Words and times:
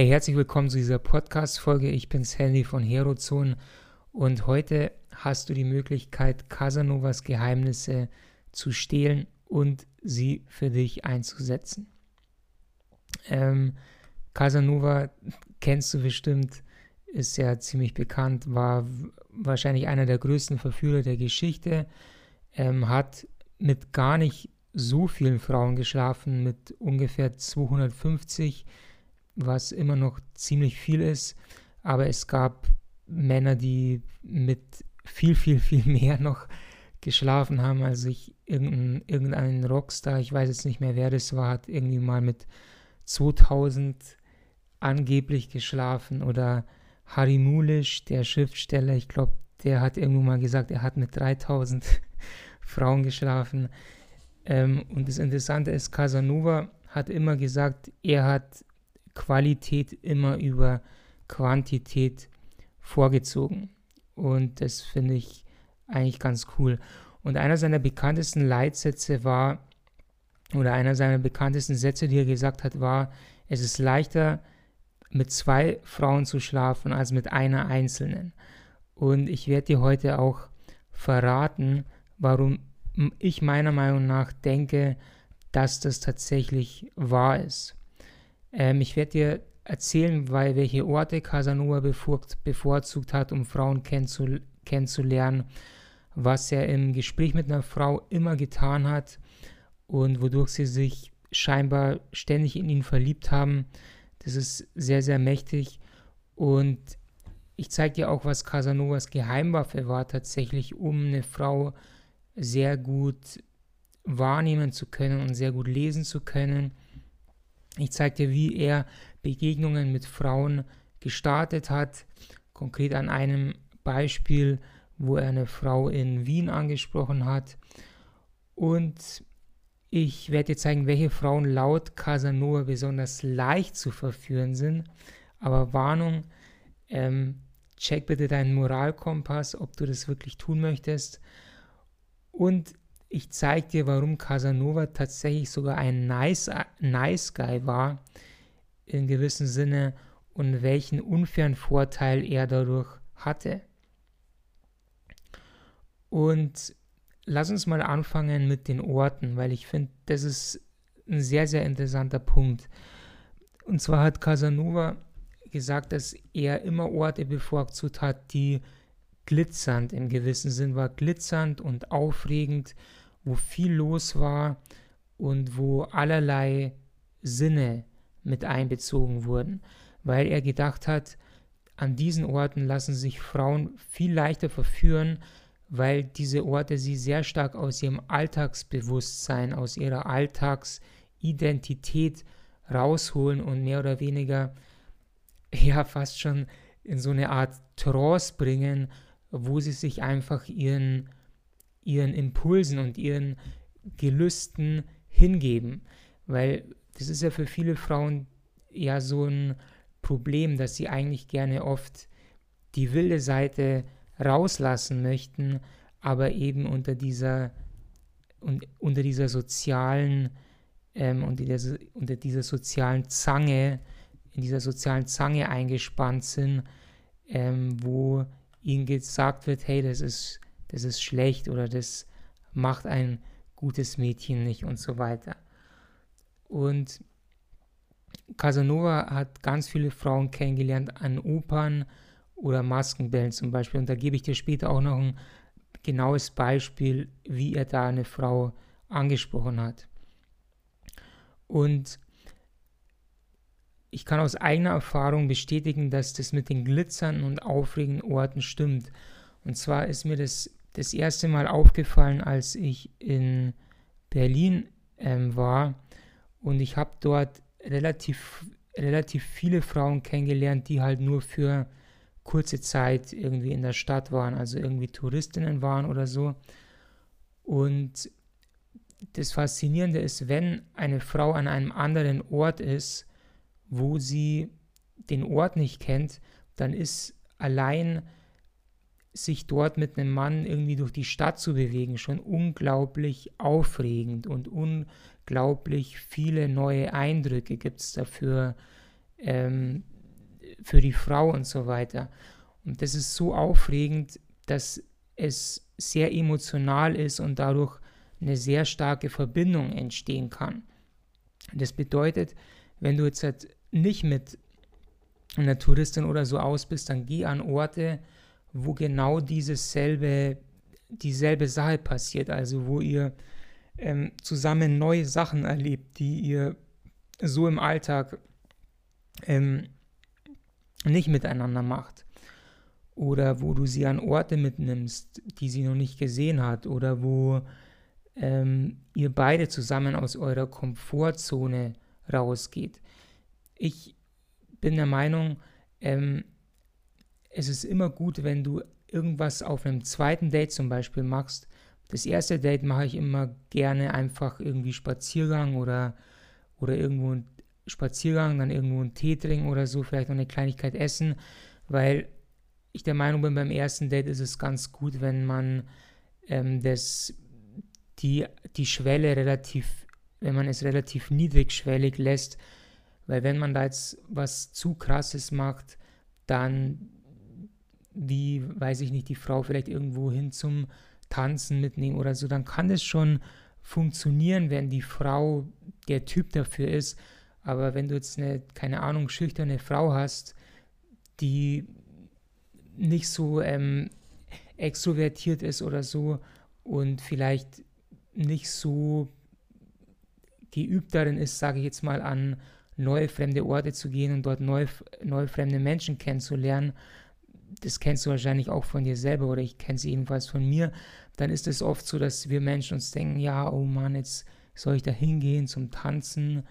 Hey, 0.00 0.08
herzlich 0.08 0.34
willkommen 0.34 0.70
zu 0.70 0.78
dieser 0.78 0.98
Podcast-Folge. 0.98 1.90
Ich 1.90 2.08
bin's 2.08 2.38
Handy 2.38 2.64
von 2.64 2.82
Herozone 2.82 3.58
und 4.12 4.46
heute 4.46 4.92
hast 5.14 5.50
du 5.50 5.52
die 5.52 5.62
Möglichkeit, 5.62 6.48
Casanovas 6.48 7.22
Geheimnisse 7.22 8.08
zu 8.50 8.72
stehlen 8.72 9.26
und 9.44 9.86
sie 10.00 10.42
für 10.48 10.70
dich 10.70 11.04
einzusetzen. 11.04 11.92
Ähm, 13.28 13.74
Casanova 14.32 15.10
kennst 15.60 15.92
du 15.92 16.00
bestimmt, 16.00 16.62
ist 17.04 17.36
ja 17.36 17.58
ziemlich 17.58 17.92
bekannt, 17.92 18.54
war 18.54 18.86
wahrscheinlich 19.28 19.86
einer 19.86 20.06
der 20.06 20.16
größten 20.16 20.56
Verführer 20.56 21.02
der 21.02 21.18
Geschichte, 21.18 21.86
ähm, 22.54 22.88
hat 22.88 23.28
mit 23.58 23.92
gar 23.92 24.16
nicht 24.16 24.48
so 24.72 25.08
vielen 25.08 25.40
Frauen 25.40 25.76
geschlafen, 25.76 26.42
mit 26.42 26.74
ungefähr 26.78 27.36
250 27.36 28.64
was 29.46 29.72
immer 29.72 29.96
noch 29.96 30.20
ziemlich 30.34 30.76
viel 30.76 31.00
ist. 31.00 31.36
Aber 31.82 32.06
es 32.06 32.26
gab 32.26 32.68
Männer, 33.06 33.56
die 33.56 34.02
mit 34.22 34.84
viel, 35.04 35.34
viel, 35.34 35.60
viel 35.60 35.84
mehr 35.86 36.20
noch 36.20 36.46
geschlafen 37.00 37.62
haben. 37.62 37.82
Also 37.82 38.08
ich, 38.08 38.34
irgendein, 38.44 39.02
irgendein 39.06 39.64
Rockstar, 39.64 40.20
ich 40.20 40.32
weiß 40.32 40.48
jetzt 40.48 40.66
nicht 40.66 40.80
mehr, 40.80 40.96
wer 40.96 41.10
das 41.10 41.34
war, 41.34 41.50
hat 41.50 41.68
irgendwie 41.68 41.98
mal 41.98 42.20
mit 42.20 42.46
2000 43.04 43.96
angeblich 44.80 45.50
geschlafen. 45.50 46.22
Oder 46.22 46.64
Harry 47.06 47.38
Mulisch, 47.38 48.04
der 48.04 48.24
Schriftsteller, 48.24 48.94
ich 48.94 49.08
glaube, 49.08 49.32
der 49.64 49.80
hat 49.80 49.96
irgendwo 49.96 50.22
mal 50.22 50.38
gesagt, 50.38 50.70
er 50.70 50.82
hat 50.82 50.96
mit 50.96 51.16
3000 51.16 51.84
Frauen 52.60 53.02
geschlafen. 53.02 53.68
Ähm, 54.44 54.84
und 54.90 55.08
das 55.08 55.18
Interessante 55.18 55.70
ist, 55.70 55.90
Casanova 55.90 56.70
hat 56.88 57.08
immer 57.08 57.36
gesagt, 57.36 57.92
er 58.02 58.24
hat 58.24 58.64
Qualität 59.20 59.92
immer 60.02 60.38
über 60.38 60.80
Quantität 61.28 62.30
vorgezogen. 62.80 63.68
Und 64.14 64.62
das 64.62 64.80
finde 64.80 65.14
ich 65.14 65.44
eigentlich 65.86 66.18
ganz 66.18 66.46
cool. 66.58 66.78
Und 67.22 67.36
einer 67.36 67.58
seiner 67.58 67.78
bekanntesten 67.78 68.48
Leitsätze 68.48 69.22
war, 69.22 69.58
oder 70.54 70.72
einer 70.72 70.94
seiner 70.94 71.18
bekanntesten 71.18 71.76
Sätze, 71.76 72.08
die 72.08 72.16
er 72.16 72.24
gesagt 72.24 72.64
hat, 72.64 72.80
war, 72.80 73.12
es 73.46 73.60
ist 73.60 73.78
leichter 73.78 74.40
mit 75.10 75.30
zwei 75.30 75.80
Frauen 75.82 76.24
zu 76.24 76.40
schlafen 76.40 76.92
als 76.92 77.12
mit 77.12 77.30
einer 77.30 77.66
einzelnen. 77.66 78.32
Und 78.94 79.28
ich 79.28 79.48
werde 79.48 79.66
dir 79.66 79.80
heute 79.80 80.18
auch 80.18 80.48
verraten, 80.92 81.84
warum 82.16 82.60
ich 83.18 83.42
meiner 83.42 83.72
Meinung 83.72 84.06
nach 84.06 84.32
denke, 84.32 84.96
dass 85.52 85.78
das 85.78 86.00
tatsächlich 86.00 86.90
wahr 86.96 87.38
ist. 87.38 87.76
Ähm, 88.52 88.80
ich 88.80 88.96
werde 88.96 89.10
dir 89.10 89.40
erzählen, 89.64 90.28
weil 90.30 90.56
welche 90.56 90.86
Orte 90.86 91.20
Casanova 91.20 91.80
bevorzugt 91.80 93.12
hat, 93.12 93.32
um 93.32 93.44
Frauen 93.44 93.82
kennenzu 93.82 94.38
kennenzulernen, 94.64 95.44
was 96.14 96.52
er 96.52 96.68
im 96.68 96.92
Gespräch 96.92 97.34
mit 97.34 97.46
einer 97.46 97.62
Frau 97.62 98.02
immer 98.10 98.36
getan 98.36 98.88
hat 98.88 99.18
und 99.86 100.20
wodurch 100.20 100.50
sie 100.50 100.66
sich 100.66 101.12
scheinbar 101.32 102.00
ständig 102.12 102.56
in 102.56 102.68
ihn 102.68 102.82
verliebt 102.82 103.30
haben. 103.30 103.66
Das 104.20 104.34
ist 104.34 104.68
sehr, 104.74 105.02
sehr 105.02 105.18
mächtig. 105.18 105.80
Und 106.34 106.78
ich 107.56 107.70
zeige 107.70 107.94
dir 107.94 108.10
auch, 108.10 108.24
was 108.24 108.44
Casanovas 108.44 109.10
Geheimwaffe 109.10 109.86
war, 109.86 110.06
tatsächlich, 110.06 110.74
um 110.74 111.06
eine 111.06 111.22
Frau 111.22 111.74
sehr 112.34 112.76
gut 112.76 113.42
wahrnehmen 114.04 114.72
zu 114.72 114.86
können 114.86 115.20
und 115.20 115.34
sehr 115.34 115.52
gut 115.52 115.68
lesen 115.68 116.04
zu 116.04 116.20
können. 116.20 116.72
Ich 117.78 117.92
zeige 117.92 118.16
dir, 118.16 118.30
wie 118.30 118.56
er 118.56 118.86
Begegnungen 119.22 119.92
mit 119.92 120.04
Frauen 120.04 120.64
gestartet 120.98 121.70
hat. 121.70 122.06
Konkret 122.52 122.94
an 122.94 123.08
einem 123.08 123.54
Beispiel, 123.84 124.60
wo 124.98 125.16
er 125.16 125.28
eine 125.28 125.46
Frau 125.46 125.88
in 125.88 126.26
Wien 126.26 126.48
angesprochen 126.50 127.24
hat. 127.24 127.58
Und 128.54 129.24
ich 129.88 130.30
werde 130.30 130.52
dir 130.52 130.56
zeigen, 130.56 130.86
welche 130.86 131.10
Frauen 131.10 131.44
laut 131.46 131.96
Casanova 131.96 132.64
besonders 132.64 133.22
leicht 133.22 133.76
zu 133.76 133.90
verführen 133.90 134.54
sind. 134.54 134.84
Aber 135.38 135.72
Warnung, 135.72 136.24
ähm, 136.88 137.40
check 137.76 138.06
bitte 138.06 138.28
deinen 138.28 138.54
Moralkompass, 138.54 139.58
ob 139.58 139.76
du 139.76 139.86
das 139.86 140.06
wirklich 140.06 140.36
tun 140.36 140.60
möchtest. 140.60 141.20
Und 142.30 142.74
ich 143.12 143.30
zeige 143.30 143.66
dir, 143.66 143.86
warum 143.88 144.18
Casanova 144.18 144.86
tatsächlich 144.86 145.50
sogar 145.50 145.76
ein 145.76 146.06
nice, 146.06 146.48
nice 146.78 147.34
Guy 147.34 147.66
war, 147.66 147.98
in 148.86 149.08
gewissem 149.08 149.46
Sinne, 149.46 149.94
und 150.32 150.62
welchen 150.62 151.00
unfairen 151.00 151.56
Vorteil 151.56 152.24
er 152.24 152.46
dadurch 152.46 152.88
hatte. 153.16 153.60
Und 156.08 156.74
lass 157.26 157.50
uns 157.50 157.66
mal 157.66 157.82
anfangen 157.82 158.46
mit 158.46 158.68
den 158.68 158.80
Orten, 158.80 159.36
weil 159.36 159.52
ich 159.52 159.66
finde, 159.66 159.90
das 160.06 160.22
ist 160.22 160.60
ein 161.08 161.20
sehr, 161.20 161.48
sehr 161.48 161.64
interessanter 161.64 162.20
Punkt. 162.20 162.68
Und 163.64 163.82
zwar 163.82 164.04
hat 164.04 164.20
Casanova 164.20 164.96
gesagt, 165.50 165.92
dass 165.92 166.14
er 166.32 166.62
immer 166.62 166.90
Orte 166.90 167.24
bevorzugt 167.24 168.00
hat, 168.00 168.32
die 168.32 168.60
glitzernd 169.26 169.92
im 169.92 170.08
gewissen 170.08 170.50
Sinn 170.50 170.76
war, 170.76 170.88
glitzernd 170.88 171.60
und 171.60 171.90
aufregend 171.90 172.76
wo 173.24 173.34
viel 173.34 173.72
los 173.72 174.16
war 174.16 174.56
und 175.16 175.56
wo 175.56 175.82
allerlei 175.82 176.72
Sinne 177.22 177.84
mit 178.22 178.44
einbezogen 178.44 179.24
wurden, 179.24 179.62
weil 180.04 180.28
er 180.28 180.42
gedacht 180.42 180.86
hat, 180.88 181.18
an 181.76 181.96
diesen 181.96 182.24
Orten 182.24 182.66
lassen 182.66 182.94
sich 182.94 183.20
Frauen 183.20 183.76
viel 183.90 184.12
leichter 184.12 184.50
verführen, 184.50 185.18
weil 185.68 186.04
diese 186.04 186.44
Orte 186.44 186.78
sie 186.78 186.96
sehr 186.96 187.22
stark 187.22 187.54
aus 187.54 187.82
ihrem 187.82 188.00
Alltagsbewusstsein, 188.08 189.54
aus 189.54 189.76
ihrer 189.76 190.06
Alltagsidentität 190.06 192.24
rausholen 192.70 193.40
und 193.40 193.64
mehr 193.64 193.80
oder 193.80 194.00
weniger 194.00 194.54
ja 195.54 195.84
fast 195.84 196.20
schon 196.20 196.46
in 196.82 196.98
so 196.98 197.10
eine 197.10 197.30
Art 197.30 197.54
Trance 197.76 198.34
bringen, 198.36 198.90
wo 199.30 199.60
sie 199.60 199.72
sich 199.72 200.02
einfach 200.02 200.48
ihren 200.48 201.08
ihren 201.82 202.14
Impulsen 202.14 202.78
und 202.78 202.98
ihren 202.98 203.36
Gelüsten 203.96 204.84
hingeben. 205.08 205.82
Weil 206.26 206.64
das 206.98 207.08
ist 207.08 207.22
ja 207.22 207.30
für 207.30 207.46
viele 207.46 207.76
Frauen 207.76 208.26
ja 208.70 209.00
so 209.00 209.24
ein 209.24 209.54
Problem, 210.02 210.56
dass 210.56 210.76
sie 210.76 210.88
eigentlich 210.88 211.28
gerne 211.28 211.64
oft 211.64 212.08
die 212.74 212.92
wilde 212.92 213.20
Seite 213.20 213.84
rauslassen 214.22 215.02
möchten, 215.02 215.60
aber 216.00 216.32
eben 216.32 216.66
unter 216.66 216.94
dieser, 216.94 217.52
un, 218.40 218.60
unter 218.78 219.02
dieser 219.02 219.28
sozialen, 219.28 220.30
ähm, 220.94 221.24
unter, 221.24 221.44
dieser, 221.44 221.78
unter 221.94 222.16
dieser 222.16 222.42
sozialen 222.42 223.08
Zange, 223.08 223.80
in 224.32 224.42
dieser 224.42 224.60
sozialen 224.60 225.06
Zange 225.06 225.48
eingespannt 225.48 226.24
sind, 226.24 226.62
ähm, 227.28 227.82
wo 227.82 228.24
ihnen 228.62 228.86
gesagt 228.86 229.46
wird, 229.46 229.66
hey, 229.66 229.82
das 229.82 230.00
ist 230.00 230.40
das 230.70 230.84
ist 230.84 231.02
schlecht 231.02 231.48
oder 231.48 231.68
das 231.68 232.06
macht 232.52 232.86
ein 232.86 233.22
gutes 233.56 233.98
Mädchen 233.98 234.44
nicht 234.44 234.64
und 234.64 234.78
so 234.78 234.98
weiter. 234.98 235.36
Und 236.48 237.02
Casanova 238.36 239.10
hat 239.10 239.42
ganz 239.42 239.68
viele 239.68 239.90
Frauen 239.90 240.30
kennengelernt 240.30 241.00
an 241.00 241.18
Opern 241.18 241.84
oder 242.34 242.62
Maskenbällen 242.62 243.32
zum 243.32 243.50
Beispiel. 243.50 243.80
Und 243.80 243.88
da 243.88 243.94
gebe 243.94 244.16
ich 244.16 244.22
dir 244.22 244.34
später 244.34 244.70
auch 244.70 244.80
noch 244.80 244.98
ein 244.98 245.18
genaues 245.82 246.30
Beispiel, 246.30 247.08
wie 247.24 247.54
er 247.54 247.64
da 247.64 247.88
eine 247.88 248.04
Frau 248.04 248.52
angesprochen 248.88 249.60
hat. 249.60 249.86
Und 251.46 251.98
ich 253.90 254.04
kann 254.04 254.20
aus 254.20 254.36
eigener 254.36 254.70
Erfahrung 254.70 255.26
bestätigen, 255.26 255.90
dass 255.90 256.12
das 256.12 256.32
mit 256.32 256.48
den 256.48 256.64
glitzernden 256.64 257.24
und 257.24 257.42
aufregenden 257.42 258.10
Orten 258.10 258.40
stimmt. 258.40 258.92
Und 259.44 259.56
zwar 259.56 259.86
ist 259.86 260.04
mir 260.04 260.16
das 260.16 260.50
das 260.74 260.94
erste 260.94 261.28
Mal 261.28 261.46
aufgefallen, 261.46 262.20
als 262.20 262.54
ich 262.54 262.90
in 262.98 263.54
Berlin 264.08 264.68
ähm, 264.98 265.34
war 265.36 265.74
und 266.40 266.60
ich 266.60 266.76
habe 266.76 266.92
dort 267.00 267.42
relativ, 267.62 268.46
relativ 268.76 269.24
viele 269.24 269.62
Frauen 269.62 270.02
kennengelernt, 270.02 270.68
die 270.68 270.80
halt 270.80 271.00
nur 271.00 271.20
für 271.20 271.66
kurze 272.22 272.60
Zeit 272.60 273.12
irgendwie 273.12 273.52
in 273.52 273.62
der 273.62 273.72
Stadt 273.72 274.12
waren, 274.12 274.34
also 274.34 274.58
irgendwie 274.58 274.86
Touristinnen 274.86 275.62
waren 275.62 275.86
oder 275.86 276.06
so. 276.06 276.34
Und 277.42 278.10
das 279.14 279.32
Faszinierende 279.32 279.98
ist, 279.98 280.28
wenn 280.28 280.62
eine 280.74 281.00
Frau 281.00 281.32
an 281.32 281.48
einem 281.48 281.72
anderen 281.72 282.22
Ort 282.30 282.60
ist, 282.60 283.06
wo 283.68 283.98
sie 283.98 284.50
den 284.96 285.24
Ort 285.24 285.56
nicht 285.56 285.80
kennt, 285.80 286.20
dann 286.56 286.72
ist 286.72 287.14
allein 287.38 288.02
sich 289.12 289.46
dort 289.46 289.76
mit 289.76 289.98
einem 289.98 290.10
Mann 290.10 290.46
irgendwie 290.46 290.76
durch 290.76 290.92
die 290.92 291.04
Stadt 291.04 291.38
zu 291.38 291.54
bewegen, 291.54 291.98
schon 291.98 292.20
unglaublich 292.20 293.32
aufregend 293.38 294.26
und 294.26 294.48
unglaublich 294.48 295.98
viele 295.98 296.48
neue 296.48 296.94
Eindrücke 296.94 297.56
gibt 297.56 297.80
es 297.80 297.92
dafür 297.92 298.54
ähm, 299.18 299.82
für 300.62 300.80
die 300.80 300.92
Frau 300.92 301.30
und 301.30 301.44
so 301.44 301.66
weiter. 301.66 302.10
Und 302.64 302.82
das 302.82 302.94
ist 302.94 303.14
so 303.14 303.34
aufregend, 303.34 304.20
dass 304.46 304.82
es 305.16 305.66
sehr 305.76 306.12
emotional 306.12 306.94
ist 306.94 307.20
und 307.20 307.38
dadurch 307.38 307.78
eine 308.20 308.36
sehr 308.36 308.64
starke 308.64 309.08
Verbindung 309.08 309.72
entstehen 309.72 310.30
kann. 310.30 310.62
Das 311.52 311.72
bedeutet, 311.72 312.34
wenn 312.78 312.96
du 312.96 313.04
jetzt 313.06 313.22
halt 313.22 313.48
nicht 313.70 314.04
mit 314.04 314.38
einer 315.36 315.58
Touristin 315.58 316.04
oder 316.04 316.26
so 316.26 316.38
aus 316.38 316.66
bist, 316.66 316.90
dann 316.90 317.06
geh 317.06 317.24
an 317.24 317.40
Orte, 317.40 318.00
wo 318.52 318.74
genau 318.74 319.20
dieses 319.20 319.72
selbe, 319.72 320.38
dieselbe 320.88 321.48
Sache 321.48 321.78
passiert, 321.78 322.30
also 322.30 322.66
wo 322.66 322.80
ihr 322.80 323.12
ähm, 323.78 324.12
zusammen 324.22 324.78
neue 324.78 325.04
Sachen 325.04 325.44
erlebt, 325.44 325.98
die 325.98 326.20
ihr 326.20 326.56
so 327.20 327.48
im 327.48 327.58
Alltag 327.58 328.18
ähm, 329.24 329.68
nicht 330.84 331.08
miteinander 331.08 331.62
macht. 331.62 332.04
Oder 332.94 333.40
wo 333.40 333.54
du 333.54 333.66
sie 333.66 333.86
an 333.86 333.98
Orte 333.98 334.36
mitnimmst, 334.36 335.22
die 335.38 335.48
sie 335.48 335.62
noch 335.62 335.74
nicht 335.74 335.98
gesehen 335.98 336.42
hat. 336.42 336.66
Oder 336.66 337.02
wo 337.02 337.40
ähm, 338.16 338.78
ihr 338.94 339.10
beide 339.14 339.48
zusammen 339.48 339.94
aus 339.94 340.16
eurer 340.16 340.46
Komfortzone 340.46 341.74
rausgeht. 342.12 342.80
Ich 343.56 343.96
bin 344.60 344.76
der 344.76 344.86
Meinung, 344.86 345.36
ähm, 345.80 346.24
es 347.30 347.48
ist 347.48 347.64
immer 347.64 347.88
gut, 347.88 348.22
wenn 348.22 348.44
du 348.44 348.62
irgendwas 348.88 349.42
auf 349.42 349.64
einem 349.64 349.84
zweiten 349.84 350.30
Date 350.30 350.52
zum 350.52 350.68
Beispiel 350.68 351.04
machst. 351.04 351.46
Das 351.88 352.06
erste 352.06 352.38
Date 352.38 352.62
mache 352.62 352.86
ich 352.86 352.96
immer 352.96 353.34
gerne 353.50 353.94
einfach 353.94 354.40
irgendwie 354.40 354.72
Spaziergang 354.72 355.56
oder, 355.56 355.96
oder 356.58 356.76
irgendwo 356.76 357.14
ein 357.14 357.26
Spaziergang, 357.66 358.38
dann 358.38 358.50
irgendwo 358.50 358.80
einen 358.80 358.94
Tee 358.94 359.16
trinken 359.16 359.48
oder 359.48 359.66
so, 359.66 359.82
vielleicht 359.82 360.08
noch 360.08 360.16
eine 360.16 360.26
Kleinigkeit 360.26 360.74
essen, 360.74 361.14
weil 361.68 362.08
ich 362.72 362.82
der 362.82 362.94
Meinung 362.94 363.22
bin, 363.22 363.34
beim 363.34 363.50
ersten 363.50 363.88
Date 363.88 364.06
ist 364.06 364.20
es 364.20 364.38
ganz 364.38 364.72
gut, 364.72 365.00
wenn 365.00 365.24
man 365.24 365.68
ähm, 366.28 366.62
das, 366.62 367.14
die, 367.98 368.26
die 368.56 368.66
Schwelle 368.66 369.16
relativ, 369.16 369.86
wenn 370.20 370.34
man 370.34 370.46
es 370.46 370.62
relativ 370.62 371.10
niedrigschwellig 371.10 371.98
lässt, 371.98 372.38
weil 373.06 373.22
wenn 373.22 373.38
man 373.38 373.54
da 373.54 373.64
jetzt 373.64 373.98
was 374.08 374.52
zu 374.52 374.74
krasses 374.74 375.32
macht, 375.32 375.78
dann 376.26 376.90
wie, 377.92 378.42
weiß 378.46 378.80
ich 378.82 378.92
nicht, 378.92 379.08
die 379.08 379.14
Frau 379.14 379.42
vielleicht 379.42 379.68
irgendwo 379.68 380.10
hin 380.10 380.32
zum 380.32 380.66
Tanzen 381.08 381.60
mitnehmen 381.60 381.96
oder 381.96 382.14
so, 382.14 382.28
dann 382.28 382.44
kann 382.44 382.70
es 382.70 382.82
schon 382.82 383.20
funktionieren, 383.62 384.50
wenn 384.50 384.70
die 384.70 384.82
Frau 384.82 385.46
der 385.88 386.04
Typ 386.04 386.32
dafür 386.32 386.68
ist. 386.68 386.98
Aber 387.42 387.74
wenn 387.74 387.88
du 387.88 387.94
jetzt 387.94 388.18
eine, 388.18 388.40
keine 388.54 388.82
Ahnung, 388.82 389.08
schüchterne 389.08 389.58
Frau 389.58 389.92
hast, 389.92 390.34
die 391.20 391.66
nicht 392.76 393.08
so 393.08 393.40
ähm, 393.40 393.90
extrovertiert 394.56 395.42
ist 395.42 395.62
oder 395.62 395.82
so 395.82 396.20
und 396.62 397.00
vielleicht 397.00 397.62
nicht 398.14 398.50
so 398.50 399.12
geübt 400.50 400.94
darin 400.94 401.16
ist, 401.16 401.38
sage 401.38 401.58
ich 401.58 401.64
jetzt 401.64 401.82
mal, 401.82 402.02
an 402.02 402.36
neue 402.76 403.08
fremde 403.08 403.44
Orte 403.44 403.72
zu 403.72 403.90
gehen 403.90 404.12
und 404.12 404.24
dort 404.24 404.40
neue, 404.40 404.66
neue 405.02 405.28
fremde 405.28 405.58
Menschen 405.58 405.98
kennenzulernen, 405.98 406.72
das 407.62 407.80
kennst 407.80 408.06
du 408.06 408.10
wahrscheinlich 408.10 408.48
auch 408.48 408.64
von 408.64 408.84
dir 408.84 408.96
selber 408.96 409.26
oder 409.26 409.42
ich 409.42 409.58
kenne 409.58 409.76
es 409.76 409.84
jedenfalls 409.84 410.28
von 410.28 410.48
mir, 410.48 410.72
dann 411.16 411.30
ist 411.30 411.46
es 411.46 411.62
oft 411.62 411.86
so, 411.86 411.98
dass 411.98 412.28
wir 412.28 412.40
Menschen 412.40 412.74
uns 412.74 412.90
denken, 412.90 413.18
ja, 413.18 413.50
oh 413.50 413.64
Mann, 413.64 413.94
jetzt 413.94 414.24
soll 414.54 414.76
ich 414.76 414.82
da 414.82 414.90
hingehen 414.90 415.46
zum 415.46 415.70
Tanzen. 415.70 416.44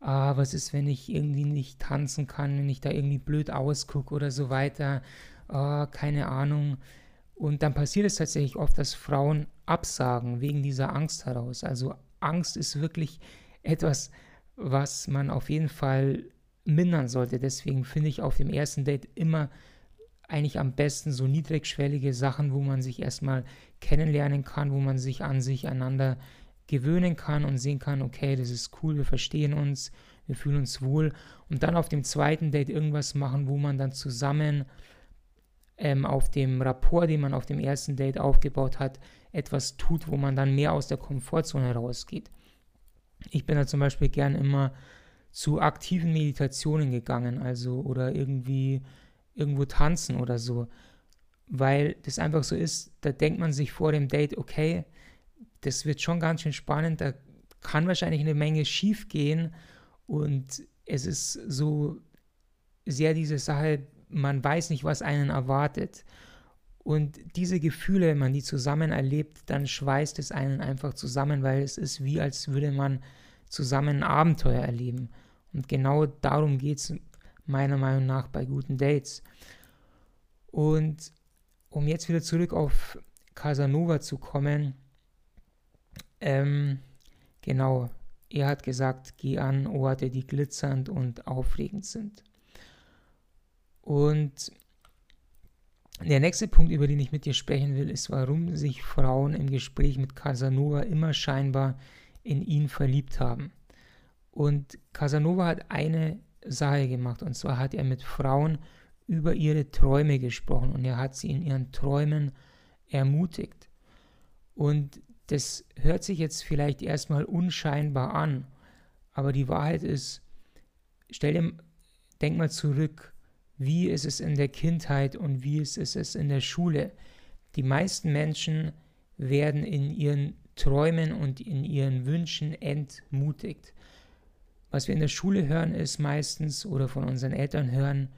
Ah, 0.00 0.36
was 0.36 0.54
ist, 0.54 0.72
wenn 0.72 0.86
ich 0.86 1.12
irgendwie 1.12 1.44
nicht 1.44 1.80
tanzen 1.80 2.26
kann, 2.26 2.58
wenn 2.58 2.68
ich 2.68 2.80
da 2.80 2.90
irgendwie 2.90 3.18
blöd 3.18 3.50
ausgucke 3.50 4.14
oder 4.14 4.30
so 4.30 4.48
weiter. 4.48 5.02
Ah, 5.48 5.86
keine 5.86 6.28
Ahnung. 6.28 6.78
Und 7.34 7.62
dann 7.62 7.74
passiert 7.74 8.06
es 8.06 8.16
tatsächlich 8.16 8.56
oft, 8.56 8.78
dass 8.78 8.94
Frauen 8.94 9.46
absagen 9.66 10.40
wegen 10.40 10.62
dieser 10.62 10.94
Angst 10.94 11.26
heraus. 11.26 11.64
Also 11.64 11.94
Angst 12.20 12.56
ist 12.56 12.80
wirklich 12.80 13.20
etwas, 13.62 14.10
was 14.56 15.08
man 15.08 15.30
auf 15.30 15.50
jeden 15.50 15.68
Fall 15.68 16.24
mindern 16.64 17.08
sollte. 17.08 17.38
Deswegen 17.38 17.84
finde 17.84 18.08
ich 18.08 18.22
auf 18.22 18.36
dem 18.36 18.50
ersten 18.50 18.84
Date 18.84 19.08
immer 19.14 19.50
eigentlich 20.28 20.58
am 20.58 20.72
besten 20.72 21.10
so 21.10 21.26
niedrigschwellige 21.26 22.12
Sachen, 22.12 22.52
wo 22.52 22.60
man 22.60 22.82
sich 22.82 23.00
erstmal 23.00 23.44
kennenlernen 23.80 24.44
kann, 24.44 24.70
wo 24.70 24.78
man 24.78 24.98
sich 24.98 25.24
an 25.24 25.40
sich 25.40 25.66
einander 25.66 26.18
gewöhnen 26.66 27.16
kann 27.16 27.46
und 27.46 27.56
sehen 27.56 27.78
kann, 27.78 28.02
okay, 28.02 28.36
das 28.36 28.50
ist 28.50 28.70
cool, 28.82 28.96
wir 28.96 29.06
verstehen 29.06 29.54
uns, 29.54 29.90
wir 30.26 30.36
fühlen 30.36 30.58
uns 30.58 30.82
wohl. 30.82 31.12
Und 31.48 31.62
dann 31.62 31.76
auf 31.76 31.88
dem 31.88 32.04
zweiten 32.04 32.50
Date 32.50 32.68
irgendwas 32.68 33.14
machen, 33.14 33.48
wo 33.48 33.56
man 33.56 33.78
dann 33.78 33.92
zusammen 33.92 34.66
ähm, 35.78 36.04
auf 36.04 36.30
dem 36.30 36.60
Rapport, 36.60 37.08
den 37.08 37.22
man 37.22 37.32
auf 37.32 37.46
dem 37.46 37.58
ersten 37.58 37.96
Date 37.96 38.20
aufgebaut 38.20 38.78
hat, 38.78 39.00
etwas 39.32 39.78
tut, 39.78 40.08
wo 40.08 40.18
man 40.18 40.36
dann 40.36 40.54
mehr 40.54 40.74
aus 40.74 40.88
der 40.88 40.98
Komfortzone 40.98 41.72
rausgeht. 41.72 42.30
Ich 43.30 43.46
bin 43.46 43.56
da 43.56 43.66
zum 43.66 43.80
Beispiel 43.80 44.10
gern 44.10 44.34
immer 44.34 44.74
zu 45.30 45.60
aktiven 45.60 46.12
Meditationen 46.12 46.90
gegangen, 46.90 47.40
also 47.40 47.80
oder 47.80 48.14
irgendwie 48.14 48.82
irgendwo 49.38 49.64
tanzen 49.64 50.16
oder 50.16 50.38
so, 50.38 50.68
weil 51.46 51.96
das 52.02 52.18
einfach 52.18 52.44
so 52.44 52.56
ist, 52.56 52.92
da 53.00 53.12
denkt 53.12 53.38
man 53.38 53.52
sich 53.52 53.72
vor 53.72 53.92
dem 53.92 54.08
Date, 54.08 54.36
okay, 54.36 54.84
das 55.62 55.86
wird 55.86 56.00
schon 56.00 56.20
ganz 56.20 56.42
schön 56.42 56.52
spannend, 56.52 57.00
da 57.00 57.14
kann 57.60 57.86
wahrscheinlich 57.86 58.20
eine 58.20 58.34
Menge 58.34 58.64
schief 58.64 59.08
gehen 59.08 59.54
und 60.06 60.62
es 60.84 61.06
ist 61.06 61.32
so 61.32 62.00
sehr 62.86 63.14
diese 63.14 63.38
Sache, 63.38 63.86
man 64.08 64.42
weiß 64.42 64.70
nicht, 64.70 64.84
was 64.84 65.02
einen 65.02 65.30
erwartet. 65.30 66.04
Und 66.78 67.18
diese 67.36 67.60
Gefühle, 67.60 68.06
wenn 68.06 68.18
man 68.18 68.32
die 68.32 68.42
zusammen 68.42 68.92
erlebt, 68.92 69.38
dann 69.46 69.66
schweißt 69.66 70.18
es 70.18 70.32
einen 70.32 70.62
einfach 70.62 70.94
zusammen, 70.94 71.42
weil 71.42 71.62
es 71.62 71.76
ist 71.76 72.02
wie, 72.02 72.20
als 72.20 72.48
würde 72.48 72.72
man 72.72 73.02
zusammen 73.50 73.98
ein 73.98 74.02
Abenteuer 74.02 74.62
erleben. 74.62 75.10
Und 75.52 75.68
genau 75.68 76.06
darum 76.06 76.56
geht 76.56 76.78
es 76.78 76.94
meiner 77.48 77.76
Meinung 77.76 78.06
nach 78.06 78.28
bei 78.28 78.44
guten 78.44 78.76
Dates. 78.76 79.22
Und 80.48 81.12
um 81.70 81.86
jetzt 81.86 82.08
wieder 82.08 82.22
zurück 82.22 82.52
auf 82.52 82.98
Casanova 83.34 84.00
zu 84.00 84.18
kommen, 84.18 84.74
ähm, 86.20 86.80
genau, 87.42 87.90
er 88.30 88.48
hat 88.48 88.62
gesagt, 88.62 89.14
geh 89.16 89.38
an 89.38 89.66
Orte, 89.66 90.10
die 90.10 90.26
glitzernd 90.26 90.88
und 90.88 91.26
aufregend 91.26 91.86
sind. 91.86 92.24
Und 93.80 94.52
der 96.04 96.20
nächste 96.20 96.46
Punkt, 96.46 96.70
über 96.70 96.86
den 96.86 97.00
ich 97.00 97.10
mit 97.10 97.24
dir 97.24 97.34
sprechen 97.34 97.74
will, 97.74 97.90
ist, 97.90 98.10
warum 98.10 98.54
sich 98.54 98.82
Frauen 98.82 99.34
im 99.34 99.50
Gespräch 99.50 99.98
mit 99.98 100.14
Casanova 100.14 100.80
immer 100.80 101.12
scheinbar 101.12 101.78
in 102.22 102.42
ihn 102.42 102.68
verliebt 102.68 103.18
haben. 103.18 103.52
Und 104.30 104.78
Casanova 104.92 105.46
hat 105.46 105.70
eine 105.70 106.20
Sache 106.46 106.88
gemacht, 106.88 107.22
und 107.22 107.34
zwar 107.34 107.58
hat 107.58 107.74
er 107.74 107.84
mit 107.84 108.02
Frauen 108.02 108.58
über 109.06 109.34
ihre 109.34 109.70
Träume 109.70 110.18
gesprochen 110.18 110.72
und 110.72 110.84
er 110.84 110.98
hat 110.98 111.16
sie 111.16 111.30
in 111.30 111.42
ihren 111.42 111.72
Träumen 111.72 112.32
ermutigt. 112.88 113.68
Und 114.54 115.00
das 115.28 115.64
hört 115.76 116.04
sich 116.04 116.18
jetzt 116.18 116.42
vielleicht 116.42 116.82
erstmal 116.82 117.24
unscheinbar 117.24 118.14
an, 118.14 118.46
aber 119.12 119.32
die 119.32 119.48
Wahrheit 119.48 119.82
ist, 119.82 120.22
stell 121.10 121.34
dir, 121.34 121.52
denk 122.20 122.36
mal 122.36 122.50
zurück, 122.50 123.14
wie 123.56 123.88
ist 123.88 124.04
es 124.04 124.20
in 124.20 124.36
der 124.36 124.48
Kindheit 124.48 125.16
und 125.16 125.42
wie 125.42 125.58
ist 125.58 125.76
es 125.76 126.14
in 126.14 126.28
der 126.28 126.40
Schule. 126.40 126.92
Die 127.56 127.62
meisten 127.62 128.12
Menschen 128.12 128.72
werden 129.16 129.64
in 129.64 129.90
ihren 129.90 130.34
Träumen 130.54 131.12
und 131.12 131.40
in 131.40 131.64
ihren 131.64 132.06
Wünschen 132.06 132.52
entmutigt. 132.52 133.72
Was 134.70 134.88
wir 134.88 134.94
in 134.94 135.00
der 135.00 135.08
Schule 135.08 135.46
hören, 135.46 135.74
ist 135.74 135.98
meistens 135.98 136.66
oder 136.66 136.88
von 136.88 137.04
unseren 137.04 137.32
Eltern 137.32 137.70
hören, 137.70 138.10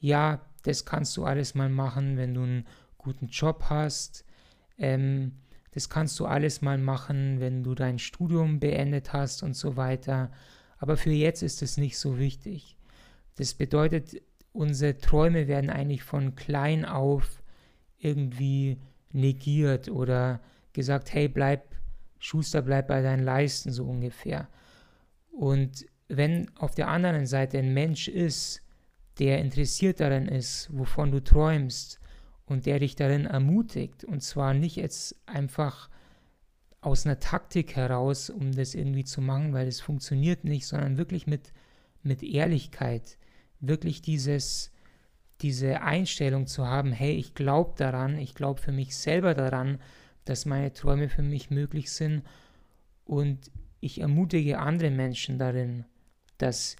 ja, 0.00 0.40
das 0.62 0.84
kannst 0.84 1.16
du 1.16 1.24
alles 1.24 1.54
mal 1.54 1.68
machen, 1.68 2.16
wenn 2.16 2.34
du 2.34 2.42
einen 2.42 2.66
guten 2.96 3.26
Job 3.26 3.64
hast. 3.68 4.24
Ähm, 4.78 5.32
das 5.72 5.88
kannst 5.88 6.18
du 6.18 6.26
alles 6.26 6.62
mal 6.62 6.78
machen, 6.78 7.40
wenn 7.40 7.62
du 7.62 7.74
dein 7.74 7.98
Studium 7.98 8.58
beendet 8.58 9.12
hast 9.12 9.42
und 9.42 9.54
so 9.54 9.76
weiter. 9.76 10.30
Aber 10.78 10.96
für 10.96 11.10
jetzt 11.10 11.42
ist 11.42 11.62
es 11.62 11.76
nicht 11.76 11.98
so 11.98 12.18
wichtig. 12.18 12.76
Das 13.36 13.54
bedeutet, 13.54 14.22
unsere 14.52 14.98
Träume 14.98 15.46
werden 15.46 15.70
eigentlich 15.70 16.02
von 16.02 16.34
klein 16.34 16.84
auf 16.84 17.42
irgendwie 17.98 18.78
negiert 19.12 19.88
oder 19.88 20.40
gesagt, 20.72 21.12
hey, 21.12 21.28
bleib, 21.28 21.74
Schuster, 22.18 22.62
bleib 22.62 22.88
bei 22.88 23.02
deinen 23.02 23.24
Leisten, 23.24 23.70
so 23.70 23.84
ungefähr. 23.84 24.48
Und 25.30 25.86
wenn 26.08 26.50
auf 26.56 26.74
der 26.74 26.88
anderen 26.88 27.26
Seite 27.26 27.58
ein 27.58 27.74
Mensch 27.74 28.08
ist, 28.08 28.62
der 29.18 29.40
interessiert 29.40 30.00
daran 30.00 30.28
ist, 30.28 30.68
wovon 30.72 31.10
du 31.10 31.22
träumst 31.22 32.00
und 32.46 32.66
der 32.66 32.78
dich 32.78 32.96
darin 32.96 33.26
ermutigt, 33.26 34.04
und 34.04 34.22
zwar 34.22 34.54
nicht 34.54 34.76
jetzt 34.76 35.16
einfach 35.26 35.90
aus 36.80 37.04
einer 37.04 37.18
Taktik 37.18 37.76
heraus, 37.76 38.30
um 38.30 38.52
das 38.52 38.74
irgendwie 38.74 39.04
zu 39.04 39.20
machen, 39.20 39.52
weil 39.52 39.66
es 39.66 39.80
funktioniert 39.80 40.44
nicht, 40.44 40.66
sondern 40.66 40.96
wirklich 40.96 41.26
mit, 41.26 41.52
mit 42.02 42.22
Ehrlichkeit, 42.22 43.18
wirklich 43.60 44.00
dieses, 44.00 44.72
diese 45.40 45.82
Einstellung 45.82 46.46
zu 46.46 46.66
haben, 46.66 46.92
hey, 46.92 47.14
ich 47.14 47.34
glaube 47.34 47.74
daran, 47.76 48.16
ich 48.18 48.34
glaube 48.34 48.60
für 48.60 48.72
mich 48.72 48.96
selber 48.96 49.34
daran, 49.34 49.78
dass 50.24 50.46
meine 50.46 50.72
Träume 50.72 51.08
für 51.08 51.22
mich 51.22 51.50
möglich 51.50 51.90
sind 51.90 52.22
und 53.04 53.50
ich 53.80 54.00
ermutige 54.00 54.58
andere 54.58 54.90
Menschen 54.90 55.38
darin, 55.38 55.84
dass 56.38 56.76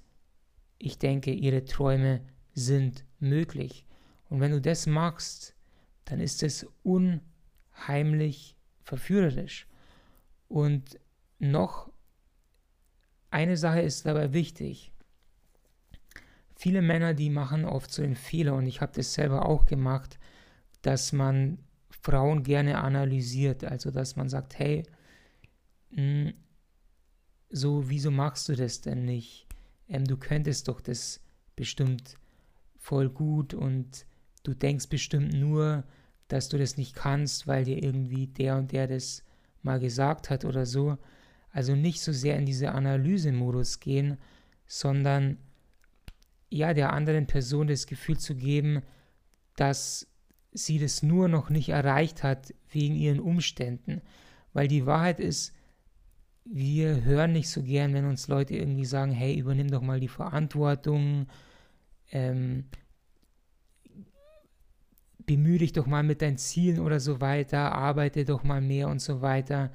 ich 0.79 0.99
denke, 0.99 1.33
ihre 1.33 1.65
Träume 1.65 2.23
sind 2.55 3.05
möglich. 3.19 3.85
Und 4.29 4.41
wenn 4.41 4.53
du 4.53 4.61
das 4.61 4.87
machst, 4.87 5.55
dann 6.05 6.21
ist 6.21 6.43
es 6.43 6.67
unheimlich 6.83 8.57
verführerisch. 8.83 9.67
Und 10.49 10.99
noch 11.38 11.91
eine 13.31 13.57
Sache 13.57 13.81
ist 13.81 14.07
dabei 14.07 14.33
wichtig. 14.33 14.93
Viele 16.57 16.83
Männer, 16.83 17.15
die 17.15 17.31
machen 17.31 17.65
oft 17.65 17.93
so 17.93 18.03
den 18.03 18.17
Fehler, 18.17 18.55
und 18.55 18.67
ich 18.67 18.81
habe 18.81 18.93
das 18.95 19.15
selber 19.15 19.47
auch 19.47 19.67
gemacht, 19.67 20.19
dass 20.83 21.12
man 21.12 21.59
Frauen 21.91 22.43
gerne 22.43 22.79
analysiert. 22.79 23.65
Also, 23.65 23.91
dass 23.91 24.17
man 24.17 24.29
sagt, 24.29 24.59
hey, 24.59 24.85
mh, 25.91 25.97
hm, 25.97 26.35
so, 27.50 27.88
wieso 27.88 28.11
machst 28.11 28.49
du 28.49 28.57
das 28.57 28.81
denn 28.81 29.05
nicht? 29.05 29.48
Ähm, 29.88 30.04
du 30.04 30.16
könntest 30.16 30.68
doch 30.68 30.80
das 30.80 31.21
bestimmt 31.57 32.16
voll 32.78 33.09
gut 33.09 33.54
und 33.54 34.07
du 34.42 34.54
denkst 34.54 34.88
bestimmt 34.88 35.35
nur, 35.35 35.85
dass 36.28 36.49
du 36.49 36.59
das 36.59 36.76
nicht 36.76 36.95
kannst, 36.95 37.47
weil 37.47 37.64
dir 37.64 37.83
irgendwie 37.83 38.26
der 38.26 38.57
und 38.57 38.73
der 38.73 38.87
das 38.87 39.25
mal 39.62 39.80
gesagt 39.80 40.30
hat 40.30 40.45
oder 40.45 40.66
so. 40.66 40.99
Also 41.50 41.75
nicht 41.75 42.00
so 42.00 42.12
sehr 42.12 42.37
in 42.37 42.47
diese 42.47 42.73
Analysemodus 42.73 43.80
gehen, 43.80 44.18
sondern 44.66 45.38
ja 46.50 46.75
der 46.75 46.92
anderen 46.92 47.26
Person 47.26 47.66
das 47.66 47.87
Gefühl 47.87 48.18
zu 48.18 48.35
geben, 48.35 48.83
dass 49.57 50.07
sie 50.52 50.78
das 50.78 51.02
nur 51.02 51.28
noch 51.28 51.50
nicht 51.50 51.71
erreicht 51.71 52.23
hat 52.23 52.54
wegen 52.71 52.95
ihren 52.95 53.21
Umständen. 53.21 54.02
Weil 54.52 54.68
die 54.68 54.87
Wahrheit 54.87 55.21
ist, 55.21 55.52
wir 56.50 57.05
hören 57.05 57.33
nicht 57.33 57.50
so 57.50 57.62
gern, 57.62 57.95
wenn 57.95 58.07
uns 58.07 58.28
Leute 58.28 58.57
irgendwie 58.57 58.85
sagen, 58.85 59.12
hey, 59.12 59.37
übernimm 59.37 59.71
doch 59.71 59.83
mal 59.83 60.00
die 60.00 60.09
Verantwortung, 60.09 61.26
ähm, 62.11 62.64
bemühe 65.26 65.59
dich 65.59 65.73
doch 65.73 65.87
mal 65.87 66.02
mit 66.02 66.23
deinen 66.23 66.38
Zielen 66.38 66.81
oder 66.81 67.00
so 67.00 67.21
weiter, 67.21 67.73
arbeite 67.73 68.25
doch 68.25 68.45
mal 68.45 68.62
mehr 68.62 68.88
und 68.88 69.00
so 69.00 69.21
weiter, 69.21 69.71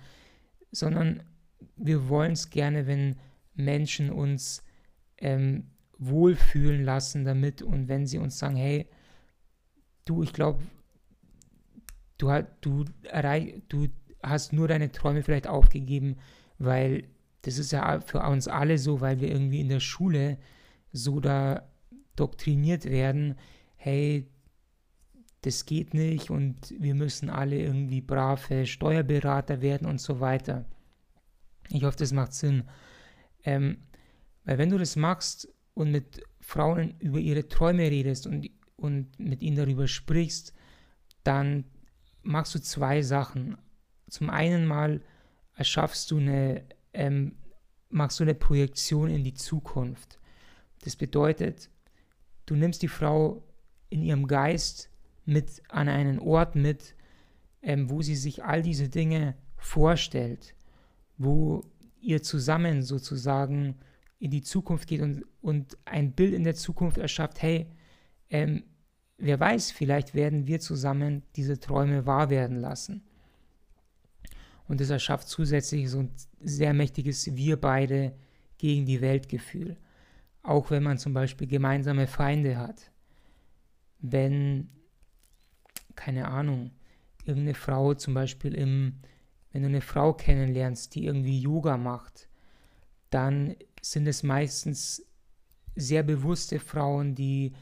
sondern 0.72 1.22
wir 1.76 2.10
wollen 2.10 2.32
es 2.32 2.50
gerne, 2.50 2.88
wenn 2.88 3.18
Menschen 3.54 4.10
uns 4.10 4.64
ähm, 5.18 5.68
wohlfühlen 6.00 6.84
lassen 6.84 7.24
damit 7.24 7.62
und 7.62 7.88
wenn 7.88 8.08
sie 8.08 8.18
uns 8.18 8.40
sagen, 8.40 8.56
hey, 8.56 8.88
du, 10.06 10.24
ich 10.24 10.34
glaube, 10.34 10.64
du, 12.18 12.32
du, 12.62 12.86
du 13.70 13.88
hast 14.24 14.54
nur 14.54 14.68
deine 14.68 14.92
Träume 14.92 15.22
vielleicht 15.22 15.48
aufgegeben, 15.48 16.18
weil 16.66 17.08
das 17.44 17.58
ist 17.58 17.72
ja 17.72 18.00
für 18.02 18.20
uns 18.20 18.48
alle 18.48 18.78
so, 18.78 19.02
weil 19.02 19.20
wir 19.20 19.30
irgendwie 19.30 19.62
in 19.62 19.70
der 19.70 19.80
Schule 19.80 20.38
so 20.92 21.20
da 21.20 21.70
doktriniert 22.16 22.86
werden, 22.86 23.36
hey, 23.76 24.30
das 25.42 25.66
geht 25.66 25.94
nicht 25.94 26.30
und 26.30 26.74
wir 26.80 26.96
müssen 26.96 27.30
alle 27.30 27.58
irgendwie 27.60 28.02
brave 28.02 28.66
Steuerberater 28.66 29.62
werden 29.62 29.88
und 29.88 30.00
so 30.00 30.22
weiter. 30.22 30.66
Ich 31.70 31.84
hoffe, 31.84 31.98
das 31.98 32.14
macht 32.14 32.34
Sinn. 32.34 32.64
Ähm, 33.44 33.80
weil 34.46 34.58
wenn 34.58 34.70
du 34.70 34.78
das 34.78 34.96
machst 34.96 35.50
und 35.74 35.92
mit 35.92 36.24
Frauen 36.40 36.96
über 37.00 37.20
ihre 37.20 37.48
Träume 37.48 37.84
redest 37.84 38.26
und, 38.26 38.50
und 38.78 39.20
mit 39.20 39.42
ihnen 39.42 39.58
darüber 39.58 39.88
sprichst, 39.88 40.54
dann 41.24 41.66
machst 42.22 42.56
du 42.56 42.60
zwei 42.60 43.02
Sachen. 43.02 43.58
Zum 44.08 44.30
einen 44.30 44.66
mal 44.66 45.02
erschaffst 45.56 46.12
du 46.12 46.18
eine, 46.18 46.64
ähm, 46.94 47.36
machst 47.90 48.20
du 48.20 48.24
eine 48.24 48.36
Projektion 48.36 49.10
in 49.10 49.24
die 49.24 49.34
Zukunft. 49.34 50.20
Das 50.84 50.96
bedeutet, 50.96 51.70
du 52.46 52.56
nimmst 52.56 52.82
die 52.82 52.88
Frau 52.88 53.44
in 53.90 54.02
ihrem 54.02 54.28
Geist 54.28 54.90
mit 55.26 55.62
an 55.70 55.88
einen 55.88 56.20
Ort 56.20 56.56
mit, 56.56 56.96
ähm, 57.62 57.90
wo 57.90 58.02
sie 58.02 58.16
sich 58.16 58.44
all 58.44 58.62
diese 58.62 58.90
Dinge 58.90 59.36
vorstellt, 59.56 60.56
wo 61.18 61.64
ihr 62.02 62.22
zusammen 62.22 62.84
sozusagen 62.84 63.76
in 64.20 64.32
die 64.32 64.42
Zukunft 64.42 64.88
geht 64.88 65.02
und, 65.02 65.26
und 65.42 65.78
ein 65.86 66.12
Bild 66.14 66.34
in 66.34 66.44
der 66.44 66.56
Zukunft 66.56 66.98
erschafft, 66.98 67.42
hey, 67.42 67.68
ähm, 68.30 68.64
wer 69.18 69.40
weiß, 69.40 69.72
vielleicht 69.72 70.14
werden 70.14 70.48
wir 70.48 70.60
zusammen 70.60 71.24
diese 71.36 71.60
Träume 71.60 72.06
wahr 72.06 72.30
werden 72.30 72.60
lassen. 72.60 73.04
Und 74.68 74.80
das 74.80 74.90
erschafft 74.90 75.28
zusätzlich 75.28 75.90
so 75.90 76.00
ein 76.00 76.12
sehr 76.40 76.74
mächtiges 76.74 77.36
Wir 77.36 77.60
beide 77.60 78.14
gegen 78.58 78.86
die 78.86 79.02
Weltgefühl. 79.02 79.78
Auch 80.42 80.72
wenn 80.72 80.84
man 80.84 80.98
zum 80.98 81.14
Beispiel 81.14 81.48
gemeinsame 81.48 82.08
Feinde 82.08 82.58
hat. 82.58 82.92
Wenn, 84.00 84.70
keine 85.96 86.28
Ahnung, 86.28 86.72
irgendeine 87.26 87.56
Frau 87.56 87.94
zum 87.94 88.14
Beispiel 88.14 88.54
im, 88.54 89.00
wenn 89.52 89.62
du 89.62 89.68
eine 89.70 89.82
Frau 89.82 90.14
kennenlernst, 90.14 90.96
die 90.96 91.06
irgendwie 91.06 91.40
Yoga 91.40 91.78
macht, 91.78 92.28
dann 93.10 93.56
sind 93.82 94.08
es 94.08 94.24
meistens 94.24 95.06
sehr 95.76 96.04
bewusste 96.04 96.60
Frauen, 96.60 97.16
die 97.16 97.54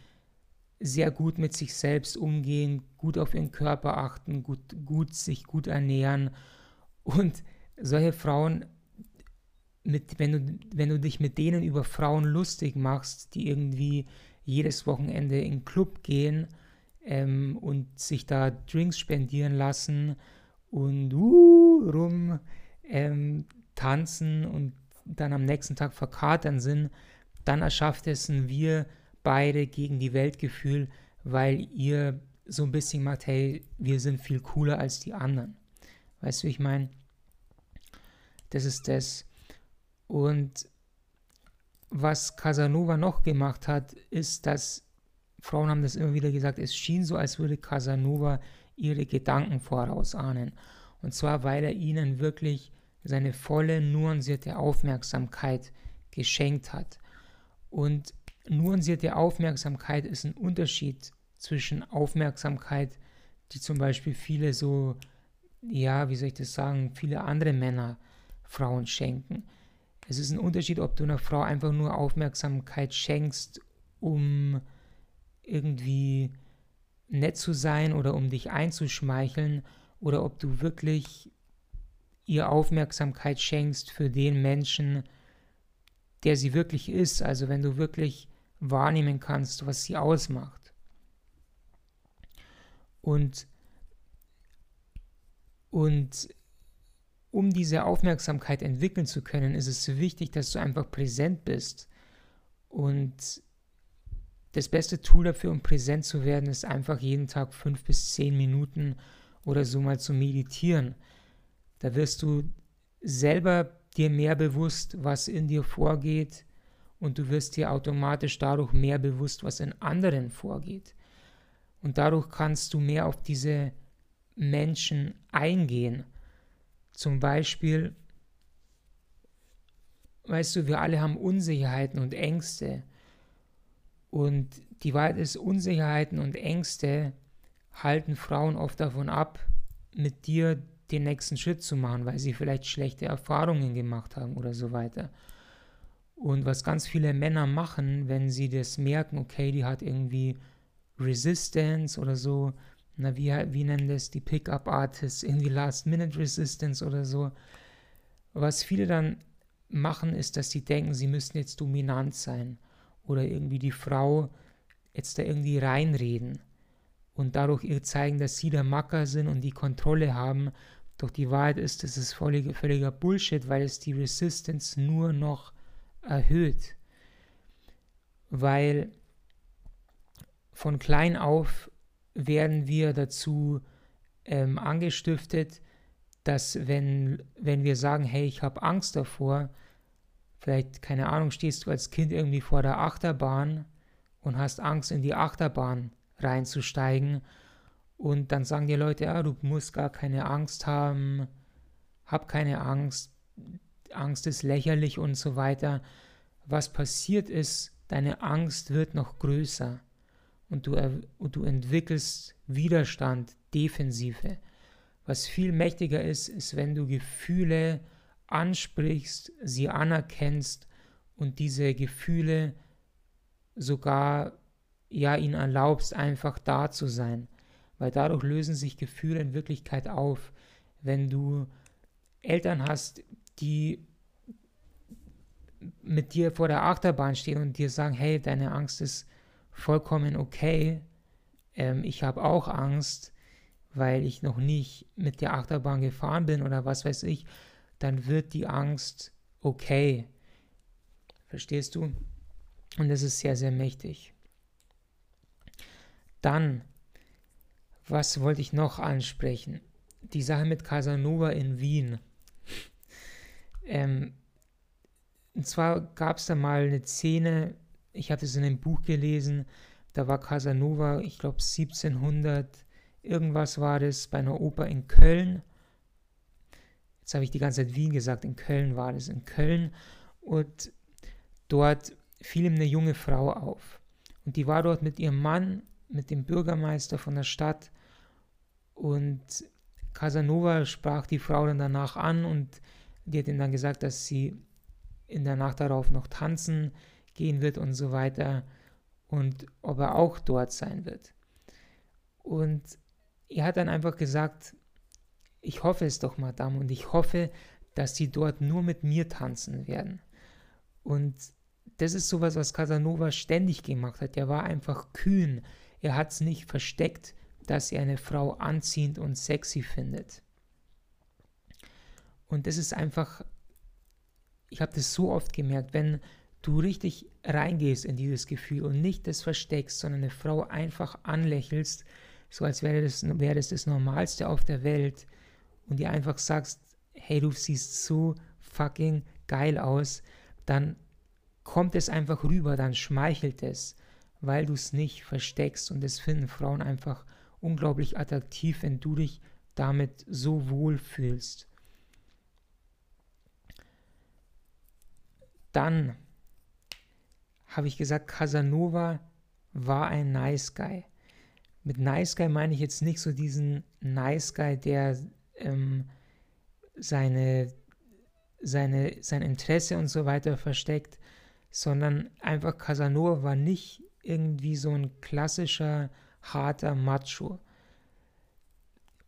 sehr 0.80 1.12
gut 1.12 1.38
mit 1.38 1.54
sich 1.54 1.76
selbst 1.76 2.18
umgehen, 2.18 2.84
gut 2.98 3.18
auf 3.18 3.36
ihren 3.36 3.52
Körper 3.52 3.98
achten, 3.98 4.42
gut, 4.42 4.76
gut 4.86 5.14
sich 5.14 5.44
gut 5.44 5.68
ernähren 5.68 6.32
und 7.04 7.44
solche 7.80 8.14
Frauen, 8.14 8.66
mit, 9.84 10.20
wenn, 10.20 10.32
du, 10.32 10.60
wenn 10.76 10.90
du 10.90 11.00
dich 11.00 11.20
mit 11.20 11.38
denen 11.38 11.64
über 11.64 11.84
Frauen 11.84 12.24
lustig 12.24 12.76
machst, 12.76 13.34
die 13.34 13.48
irgendwie 13.48 14.06
jedes 14.44 14.86
Wochenende 14.86 15.40
in 15.40 15.52
den 15.52 15.66
Club 15.66 16.04
gehen 16.04 16.48
ähm, 17.04 17.58
und 17.58 18.00
sich 18.00 18.26
da 18.26 18.52
Drinks 18.52 19.00
spendieren 19.00 19.56
lassen 19.56 20.16
und 20.70 21.14
uh, 21.14 21.90
rum 21.90 22.40
ähm, 22.84 23.46
tanzen 23.76 24.46
und 24.46 24.74
dann 25.06 25.34
am 25.34 25.46
nächsten 25.46 25.76
Tag 25.76 25.94
verkatern 25.94 26.60
sind, 26.60 26.92
dann 27.44 27.62
erschafft 27.62 28.08
es 28.08 28.30
ein 28.30 28.50
Wir 28.50 28.86
beide 29.24 29.68
gegen 29.68 30.00
die 30.00 30.14
Weltgefühl, 30.14 30.90
weil 31.24 31.68
ihr 31.74 32.20
so 32.46 32.64
ein 32.64 32.72
bisschen 32.72 33.04
macht, 33.04 33.28
hey, 33.28 33.66
wir 33.78 34.00
sind 34.00 34.20
viel 34.20 34.40
cooler 34.40 34.80
als 34.80 35.00
die 35.00 35.14
anderen. 35.14 35.56
Weißt 36.22 36.44
du, 36.44 36.48
ich 36.48 36.60
meine? 36.60 36.90
Das 38.50 38.66
ist 38.66 38.88
das. 38.88 39.26
Und 40.08 40.70
was 41.90 42.36
Casanova 42.36 42.98
noch 42.98 43.24
gemacht 43.24 43.68
hat, 43.68 43.94
ist, 44.10 44.46
dass 44.46 44.84
Frauen 45.40 45.70
haben 45.70 45.82
das 45.82 45.96
immer 45.96 46.14
wieder 46.14 46.32
gesagt, 46.32 46.60
es 46.60 46.76
schien 46.76 47.04
so, 47.04 47.16
als 47.16 47.40
würde 47.40 47.58
Casanova 47.58 48.40
ihre 48.76 49.06
Gedanken 49.06 49.60
vorausahnen. 49.60 50.54
Und 51.02 51.14
zwar, 51.14 51.44
weil 51.44 51.64
er 51.64 51.74
ihnen 51.74 52.20
wirklich 52.20 52.72
seine 53.04 53.34
volle, 53.34 53.82
nuancierte 53.82 54.58
Aufmerksamkeit 54.58 55.72
geschenkt 56.12 56.74
hat. 56.74 57.00
Und 57.70 58.14
nuancierte 58.48 59.16
Aufmerksamkeit 59.16 60.06
ist 60.06 60.26
ein 60.26 60.34
Unterschied 60.34 61.12
zwischen 61.38 61.84
Aufmerksamkeit, 61.84 63.00
die 63.52 63.60
zum 63.60 63.78
Beispiel 63.78 64.14
viele 64.14 64.54
so 64.54 64.96
ja, 65.62 66.10
wie 66.10 66.16
soll 66.16 66.30
ich 66.30 66.34
das 66.34 66.54
sagen, 66.54 66.92
viele 66.96 67.22
andere 67.22 67.54
Männer 67.54 67.98
Frauen 68.44 68.88
schenken. 68.88 69.44
Es 70.08 70.20
ist 70.20 70.32
ein 70.32 70.40
Unterschied, 70.40 70.80
ob 70.80 70.96
du 70.96 71.04
einer 71.04 71.20
Frau 71.20 71.42
einfach 71.42 71.72
nur 71.72 71.98
Aufmerksamkeit 71.98 72.94
schenkst, 72.94 73.62
um 74.00 74.62
irgendwie 75.44 76.32
nett 77.08 77.38
zu 77.38 77.54
sein 77.54 77.94
oder 77.94 78.14
um 78.14 78.30
dich 78.30 78.52
einzuschmeicheln, 78.52 79.64
oder 80.02 80.24
ob 80.26 80.40
du 80.40 80.60
wirklich 80.62 81.32
ihr 82.26 82.50
Aufmerksamkeit 82.50 83.40
schenkst 83.40 83.92
für 83.92 84.10
den 84.10 84.42
Menschen, 84.42 85.04
der 86.24 86.36
sie 86.36 86.54
wirklich 86.54 86.90
ist. 86.90 87.22
Also 87.22 87.48
wenn 87.48 87.62
du 87.62 87.78
wirklich 87.78 88.28
wahrnehmen 88.60 89.20
kannst, 89.20 89.66
was 89.66 89.84
sie 89.84 89.98
ausmacht. 89.98 90.74
Und 93.02 93.48
und 95.72 96.30
um 97.32 97.50
diese 97.50 97.86
Aufmerksamkeit 97.86 98.62
entwickeln 98.62 99.06
zu 99.06 99.22
können, 99.24 99.56
ist 99.56 99.68
es 99.68 99.88
wichtig, 99.98 100.32
dass 100.32 100.52
du 100.52 100.60
einfach 100.60 100.92
präsent 100.92 101.46
bist. 101.46 101.88
Und 102.68 103.42
das 104.52 104.68
beste 104.68 105.02
Tool 105.02 105.24
dafür, 105.24 105.52
um 105.52 105.62
präsent 105.62 106.04
zu 106.04 106.26
werden, 106.26 106.50
ist 106.50 106.66
einfach 106.66 107.00
jeden 107.00 107.28
Tag 107.28 107.54
fünf 107.54 107.86
bis 107.86 108.12
zehn 108.12 108.36
Minuten 108.36 108.98
oder 109.46 109.64
so 109.64 109.80
mal 109.80 109.98
zu 109.98 110.14
meditieren. 110.14 110.96
Da 111.80 111.96
wirst 111.96 112.22
du 112.22 112.44
selber 113.02 113.80
dir 113.96 114.10
mehr 114.10 114.36
bewusst, 114.36 114.98
was 115.02 115.30
in 115.30 115.48
dir 115.48 115.64
vorgeht 115.64 116.46
und 117.00 117.18
du 117.18 117.30
wirst 117.30 117.56
dir 117.56 117.72
automatisch 117.72 118.38
dadurch 118.40 118.74
mehr 118.74 119.00
bewusst, 119.00 119.44
was 119.44 119.62
in 119.62 119.74
anderen 119.82 120.30
vorgeht. 120.30 120.96
Und 121.82 121.98
dadurch 121.98 122.30
kannst 122.30 122.74
du 122.74 122.80
mehr 122.80 123.08
auf 123.08 123.22
diese 123.24 123.72
Menschen 124.36 125.14
eingehen. 125.32 126.06
Zum 126.94 127.20
Beispiel, 127.20 127.96
weißt 130.26 130.56
du, 130.56 130.68
wir 130.68 130.80
alle 130.80 131.02
haben 131.02 131.18
Unsicherheiten 131.18 132.00
und 132.00 132.14
Ängste. 132.14 132.84
Und 134.10 134.50
die 134.84 134.94
Wahrheit 134.94 135.18
ist, 135.18 135.38
Unsicherheiten 135.38 136.20
und 136.20 136.36
Ängste 136.36 137.14
halten 137.74 138.16
Frauen 138.16 138.56
oft 138.56 138.80
davon 138.80 139.10
ab, 139.10 139.40
mit 139.96 140.28
dir 140.28 140.62
den 140.92 141.04
nächsten 141.04 141.38
Schritt 141.38 141.64
zu 141.64 141.76
machen, 141.76 142.06
weil 142.06 142.20
sie 142.20 142.34
vielleicht 142.34 142.66
schlechte 142.66 143.06
Erfahrungen 143.06 143.74
gemacht 143.74 144.18
haben 144.18 144.36
oder 144.36 144.54
so 144.54 144.72
weiter. 144.72 145.10
Und 146.16 146.46
was 146.46 146.64
ganz 146.64 146.86
viele 146.86 147.14
Männer 147.14 147.48
machen, 147.48 148.08
wenn 148.08 148.30
sie 148.30 148.50
das 148.50 148.78
merken, 148.78 149.18
okay, 149.18 149.52
die 149.52 149.66
hat 149.66 149.82
irgendwie 149.82 150.38
Resistance 151.00 152.00
oder 152.00 152.16
so, 152.16 152.54
na, 152.98 153.16
wie, 153.16 153.32
wie 153.54 153.64
nennen 153.64 153.88
das 153.88 154.12
die 154.12 154.22
Pickup-Artists, 154.22 155.24
irgendwie 155.24 155.50
Last-Minute-Resistance 155.50 156.86
oder 156.86 157.06
so. 157.06 157.32
Was 158.34 158.64
viele 158.64 158.88
dann 158.88 159.18
machen, 159.70 160.14
ist, 160.14 160.38
dass 160.38 160.52
sie 160.52 160.64
denken, 160.64 160.94
sie 160.94 161.08
müssten 161.08 161.38
jetzt 161.38 161.60
dominant 161.62 162.14
sein 162.14 162.58
oder 163.06 163.24
irgendwie 163.24 163.60
die 163.60 163.72
Frau 163.72 164.30
jetzt 164.94 165.18
da 165.18 165.24
irgendwie 165.24 165.58
reinreden 165.58 166.40
und 167.14 167.36
dadurch 167.36 167.64
ihr 167.64 167.84
zeigen, 167.84 168.18
dass 168.20 168.38
sie 168.38 168.50
der 168.50 168.64
Macker 168.64 169.06
sind 169.06 169.28
und 169.28 169.42
die 169.42 169.52
Kontrolle 169.52 170.14
haben. 170.14 170.52
Doch 170.98 171.10
die 171.10 171.30
Wahrheit 171.30 171.58
ist, 171.58 171.84
das 171.84 171.98
ist 171.98 172.14
völliger, 172.14 172.54
völliger 172.54 172.92
Bullshit, 172.92 173.48
weil 173.48 173.64
es 173.64 173.80
die 173.80 173.94
Resistance 173.94 174.80
nur 174.80 175.14
noch 175.14 175.54
erhöht. 176.02 176.76
Weil 178.30 178.92
von 180.52 180.80
klein 180.80 181.18
auf 181.18 181.71
werden 182.14 182.68
wir 182.68 182.94
dazu 182.94 183.62
ähm, 184.26 184.58
angestiftet, 184.58 185.62
dass 186.24 186.68
wenn, 186.68 187.24
wenn 187.40 187.64
wir 187.64 187.76
sagen, 187.76 188.04
hey, 188.04 188.26
ich 188.26 188.44
habe 188.44 188.62
Angst 188.62 188.96
davor, 188.96 189.50
vielleicht, 190.40 190.82
keine 190.82 191.10
Ahnung, 191.10 191.32
stehst 191.32 191.66
du 191.66 191.72
als 191.72 191.90
Kind 191.90 192.12
irgendwie 192.12 192.42
vor 192.42 192.62
der 192.62 192.80
Achterbahn 192.80 193.66
und 194.22 194.38
hast 194.38 194.60
Angst, 194.60 194.92
in 194.92 195.02
die 195.02 195.16
Achterbahn 195.16 195.92
reinzusteigen 196.20 197.22
und 197.98 198.32
dann 198.32 198.46
sagen 198.46 198.68
die 198.68 198.76
Leute, 198.76 199.06
ja, 199.06 199.24
du 199.24 199.36
musst 199.42 199.74
gar 199.74 199.90
keine 199.90 200.26
Angst 200.26 200.68
haben, 200.68 201.28
hab 202.06 202.28
keine 202.28 202.62
Angst, 202.62 203.12
Angst 203.94 204.28
ist 204.28 204.44
lächerlich 204.44 205.00
und 205.00 205.16
so 205.16 205.36
weiter. 205.36 205.82
Was 206.46 206.72
passiert 206.72 207.30
ist, 207.30 207.74
deine 207.88 208.22
Angst 208.22 208.72
wird 208.72 208.94
noch 208.96 209.20
größer 209.20 209.80
und 210.52 210.68
du, 210.68 210.76
und 211.18 211.36
du 211.38 211.44
entwickelst 211.44 212.36
Widerstand, 212.46 213.38
Defensive. 213.54 214.38
Was 215.06 215.26
viel 215.26 215.54
mächtiger 215.54 216.04
ist, 216.04 216.28
ist, 216.28 216.58
wenn 216.58 216.76
du 216.76 216.88
Gefühle 216.88 217.80
ansprichst, 218.28 219.32
sie 219.42 219.70
anerkennst 219.70 220.68
und 221.16 221.40
diese 221.40 221.74
Gefühle 221.74 222.54
sogar 223.56 224.34
ja 224.90 225.16
ihnen 225.16 225.36
erlaubst, 225.36 225.96
einfach 225.96 226.38
da 226.38 226.70
zu 226.70 226.88
sein. 226.88 227.30
Weil 227.78 227.92
dadurch 227.92 228.24
lösen 228.24 228.54
sich 228.54 228.76
Gefühle 228.76 229.22
in 229.22 229.34
Wirklichkeit 229.34 229.88
auf. 229.88 230.34
Wenn 230.82 231.10
du 231.10 231.48
Eltern 232.22 232.64
hast, 232.68 233.02
die 233.40 233.88
mit 235.82 236.14
dir 236.14 236.34
vor 236.34 236.50
der 236.50 236.64
Achterbahn 236.64 237.16
stehen 237.16 237.42
und 237.42 237.58
dir 237.58 237.70
sagen, 237.70 237.96
hey, 237.96 238.20
deine 238.20 238.52
Angst 238.52 238.82
ist 238.82 239.08
vollkommen 239.52 240.16
okay. 240.16 240.82
Ähm, 241.56 241.84
ich 241.84 242.04
habe 242.04 242.24
auch 242.24 242.48
Angst, 242.48 243.14
weil 243.74 244.06
ich 244.06 244.22
noch 244.22 244.38
nicht 244.38 244.88
mit 244.96 245.22
der 245.22 245.34
Achterbahn 245.34 245.82
gefahren 245.82 246.26
bin 246.26 246.42
oder 246.42 246.66
was 246.66 246.86
weiß 246.86 247.04
ich, 247.04 247.26
dann 247.80 248.06
wird 248.06 248.34
die 248.34 248.48
Angst 248.48 249.14
okay. 249.42 250.08
Verstehst 251.28 251.76
du? 251.76 251.94
Und 252.78 252.90
das 252.90 253.02
ist 253.02 253.20
sehr, 253.20 253.36
sehr 253.36 253.52
mächtig. 253.52 254.14
Dann, 256.22 256.64
was 257.88 258.20
wollte 258.20 258.42
ich 258.42 258.54
noch 258.54 258.80
ansprechen? 258.80 259.62
Die 260.02 260.22
Sache 260.22 260.46
mit 260.46 260.64
Casanova 260.64 261.30
in 261.30 261.60
Wien. 261.60 262.00
Ähm, 263.66 264.14
und 265.34 265.48
zwar 265.48 265.82
gab 265.96 266.18
es 266.18 266.26
da 266.26 266.36
mal 266.36 266.68
eine 266.68 266.86
Szene, 266.86 267.56
ich 267.94 268.12
hatte 268.12 268.26
es 268.26 268.36
in 268.36 268.44
einem 268.44 268.60
Buch 268.60 268.82
gelesen, 268.84 269.46
da 269.94 270.08
war 270.08 270.20
Casanova, 270.20 271.02
ich 271.02 271.20
glaube 271.20 271.38
1700, 271.38 272.66
irgendwas 273.02 273.60
war 273.60 273.80
das, 273.80 274.08
bei 274.08 274.20
einer 274.20 274.40
Oper 274.40 274.68
in 274.68 274.88
Köln. 274.88 275.42
Jetzt 277.02 277.14
habe 277.14 277.24
ich 277.24 277.32
die 277.32 277.40
ganze 277.40 277.66
Zeit 277.66 277.76
Wien 277.76 277.92
gesagt, 277.92 278.24
in 278.24 278.36
Köln 278.36 278.76
war 278.76 278.94
das, 278.94 279.10
in 279.10 279.26
Köln. 279.26 279.74
Und 280.22 280.72
dort 281.48 281.96
fiel 282.22 282.46
ihm 282.46 282.56
eine 282.56 282.66
junge 282.66 282.94
Frau 282.94 283.34
auf. 283.34 283.82
Und 284.26 284.36
die 284.36 284.48
war 284.48 284.64
dort 284.64 284.82
mit 284.82 285.00
ihrem 285.00 285.22
Mann, 285.22 285.64
mit 285.90 286.10
dem 286.10 286.24
Bürgermeister 286.24 286.98
von 286.98 287.16
der 287.16 287.24
Stadt. 287.24 287.72
Und 288.76 289.22
Casanova 289.94 290.66
sprach 290.66 291.06
die 291.06 291.20
Frau 291.20 291.46
dann 291.48 291.60
danach 291.60 291.98
an 291.98 292.24
und 292.24 292.62
die 293.06 293.20
hat 293.20 293.28
ihm 293.28 293.40
dann 293.40 293.52
gesagt, 293.52 293.84
dass 293.84 294.08
sie 294.08 294.40
in 295.08 295.26
der 295.26 295.36
Nacht 295.36 295.60
darauf 295.60 295.92
noch 295.92 296.08
tanzen 296.08 296.72
gehen 297.14 297.42
wird 297.42 297.58
und 297.58 297.74
so 297.74 297.92
weiter 297.92 298.44
und 299.08 299.46
ob 299.62 299.80
er 299.80 299.96
auch 299.96 300.20
dort 300.20 300.52
sein 300.52 300.86
wird. 300.86 301.14
Und 302.24 302.62
er 303.30 303.46
hat 303.46 303.58
dann 303.58 303.70
einfach 303.70 303.96
gesagt, 303.96 304.56
ich 305.42 305.64
hoffe 305.64 305.86
es 305.86 306.00
doch, 306.00 306.18
Madame, 306.18 306.60
und 306.60 306.72
ich 306.72 306.94
hoffe, 306.94 307.32
dass 307.74 307.96
sie 307.96 308.12
dort 308.12 308.42
nur 308.42 308.62
mit 308.64 308.84
mir 308.84 309.10
tanzen 309.10 309.68
werden. 309.68 310.02
Und 310.84 311.16
das 311.78 311.94
ist 311.94 312.10
sowas, 312.10 312.36
was 312.36 312.54
Casanova 312.54 313.12
ständig 313.12 313.64
gemacht 313.64 314.02
hat. 314.02 314.18
Er 314.18 314.28
war 314.28 314.44
einfach 314.44 314.94
kühn. 314.94 315.42
Er 315.82 315.96
hat 315.96 316.12
es 316.12 316.22
nicht 316.22 316.46
versteckt, 316.46 317.16
dass 317.48 317.72
er 317.72 317.82
eine 317.82 317.98
Frau 317.98 318.34
anziehend 318.34 319.00
und 319.00 319.18
sexy 319.18 319.64
findet. 319.64 320.22
Und 322.28 322.46
das 322.46 322.58
ist 322.58 322.74
einfach 322.74 323.24
ich 324.52 324.62
habe 324.62 324.74
das 324.76 324.94
so 324.94 325.12
oft 325.12 325.34
gemerkt, 325.34 325.74
wenn 325.74 326.02
du 326.42 326.60
richtig 326.60 327.08
reingehst 327.24 327.86
in 327.86 327.96
dieses 327.96 328.26
Gefühl 328.26 328.64
und 328.64 328.82
nicht 328.82 329.08
das 329.08 329.22
versteckst, 329.22 329.80
sondern 329.80 330.02
eine 330.02 330.12
Frau 330.12 330.48
einfach 330.48 330.98
anlächelst, 331.04 331.86
so 332.30 332.46
als 332.46 332.64
wäre 332.64 332.82
das, 332.82 333.04
wäre 333.20 333.36
das 333.36 333.50
das 333.50 333.68
Normalste 333.68 334.28
auf 334.28 334.44
der 334.44 334.64
Welt 334.64 335.06
und 335.68 335.80
ihr 335.80 335.90
einfach 335.90 336.18
sagst, 336.18 336.62
hey, 336.94 337.20
du 337.20 337.32
siehst 337.32 337.86
so 337.86 338.16
fucking 338.40 339.04
geil 339.28 339.58
aus, 339.58 340.02
dann 340.46 340.76
kommt 341.44 341.76
es 341.76 341.90
einfach 341.90 342.24
rüber, 342.24 342.58
dann 342.58 342.74
schmeichelt 342.74 343.44
es, 343.44 343.76
weil 344.22 344.46
du 344.46 344.54
es 344.54 344.74
nicht 344.74 345.04
versteckst 345.04 345.72
und 345.72 345.82
das 345.82 346.00
finden 346.00 346.28
Frauen 346.28 346.62
einfach 346.62 347.06
unglaublich 347.40 347.98
attraktiv, 347.98 348.64
wenn 348.64 348.80
du 348.80 348.96
dich 348.96 349.22
damit 349.56 350.06
so 350.08 350.50
wohl 350.50 350.78
fühlst. 350.78 351.48
Dann 355.52 355.98
habe 357.52 357.68
ich 357.68 357.78
gesagt, 357.78 358.08
Casanova 358.08 359.00
war 359.54 359.88
ein 359.88 360.12
Nice 360.12 360.56
Guy. 360.56 360.86
Mit 361.64 361.78
Nice 361.78 362.16
Guy 362.16 362.30
meine 362.30 362.54
ich 362.54 362.60
jetzt 362.60 362.82
nicht 362.82 363.00
so 363.00 363.12
diesen 363.12 363.64
Nice 363.82 364.34
Guy, 364.34 364.58
der 364.58 364.98
ähm, 365.36 365.90
seine, 366.76 367.54
seine, 368.42 369.04
sein 369.04 369.22
Interesse 369.22 369.78
und 369.78 369.88
so 369.88 370.06
weiter 370.06 370.38
versteckt, 370.38 370.98
sondern 371.52 372.10
einfach 372.22 372.58
Casanova 372.58 373.22
war 373.22 373.36
nicht 373.36 373.84
irgendwie 374.02 374.56
so 374.56 374.72
ein 374.72 375.00
klassischer, 375.02 375.90
harter 376.22 376.74
Macho. 376.74 377.40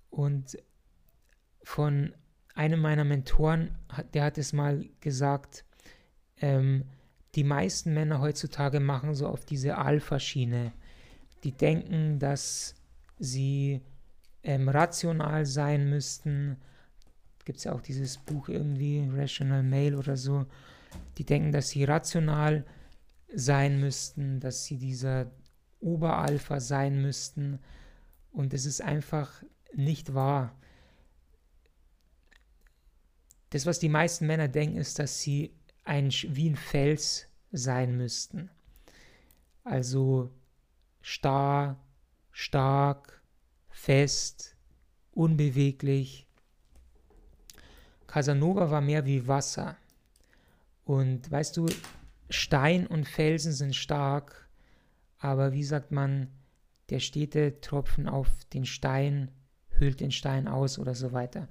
Und 0.09 0.57
von 1.63 2.13
einem 2.53 2.81
meiner 2.81 3.05
Mentoren, 3.05 3.75
der 4.13 4.25
hat 4.25 4.37
es 4.37 4.53
mal 4.53 4.87
gesagt, 4.99 5.65
ähm, 6.37 6.85
die 7.35 7.43
meisten 7.43 7.93
Männer 7.93 8.19
heutzutage 8.19 8.79
machen 8.79 9.15
so 9.15 9.27
auf 9.27 9.45
diese 9.45 9.77
Alpha-Schiene. 9.77 10.71
Die 11.43 11.51
denken, 11.51 12.19
dass 12.19 12.75
sie 13.19 13.81
ähm, 14.43 14.69
rational 14.69 15.45
sein 15.45 15.89
müssten. 15.89 16.57
Gibt 17.45 17.57
es 17.57 17.63
ja 17.65 17.73
auch 17.73 17.81
dieses 17.81 18.17
Buch 18.17 18.49
irgendwie, 18.49 19.09
Rational 19.11 19.63
Male 19.63 19.97
oder 19.97 20.15
so. 20.15 20.45
Die 21.17 21.25
denken, 21.25 21.51
dass 21.51 21.69
sie 21.69 21.83
rational 21.83 22.65
sein 23.33 23.79
müssten, 23.79 24.39
dass 24.39 24.65
sie 24.65 24.77
dieser 24.77 25.31
Oberalpha 25.79 26.59
sein 26.59 27.01
müssten. 27.01 27.59
Und 28.31 28.53
es 28.53 28.65
ist 28.65 28.81
einfach 28.81 29.43
nicht 29.73 30.13
wahr. 30.13 30.55
Das, 33.49 33.65
was 33.65 33.79
die 33.79 33.89
meisten 33.89 34.27
Männer 34.27 34.47
denken, 34.47 34.77
ist, 34.77 34.99
dass 34.99 35.19
sie 35.19 35.51
ein, 35.83 36.09
wie 36.11 36.49
ein 36.49 36.55
Fels 36.55 37.27
sein 37.51 37.97
müssten. 37.97 38.49
Also 39.63 40.31
starr, 41.01 41.79
stark, 42.31 43.21
fest, 43.69 44.55
unbeweglich. 45.11 46.27
Casanova 48.07 48.69
war 48.69 48.81
mehr 48.81 49.05
wie 49.05 49.27
Wasser. 49.27 49.77
Und 50.85 51.31
weißt 51.31 51.57
du, 51.57 51.67
Stein 52.29 52.87
und 52.87 53.07
Felsen 53.07 53.53
sind 53.53 53.75
stark, 53.75 54.47
aber 55.19 55.53
wie 55.53 55.63
sagt 55.63 55.91
man, 55.91 56.29
der 56.89 56.99
stete 56.99 57.61
Tropfen 57.61 58.07
auf 58.07 58.29
den 58.53 58.65
Stein 58.65 59.31
hüllt 59.69 59.99
den 59.99 60.11
Stein 60.11 60.47
aus 60.47 60.77
oder 60.77 60.95
so 60.95 61.11
weiter. 61.13 61.47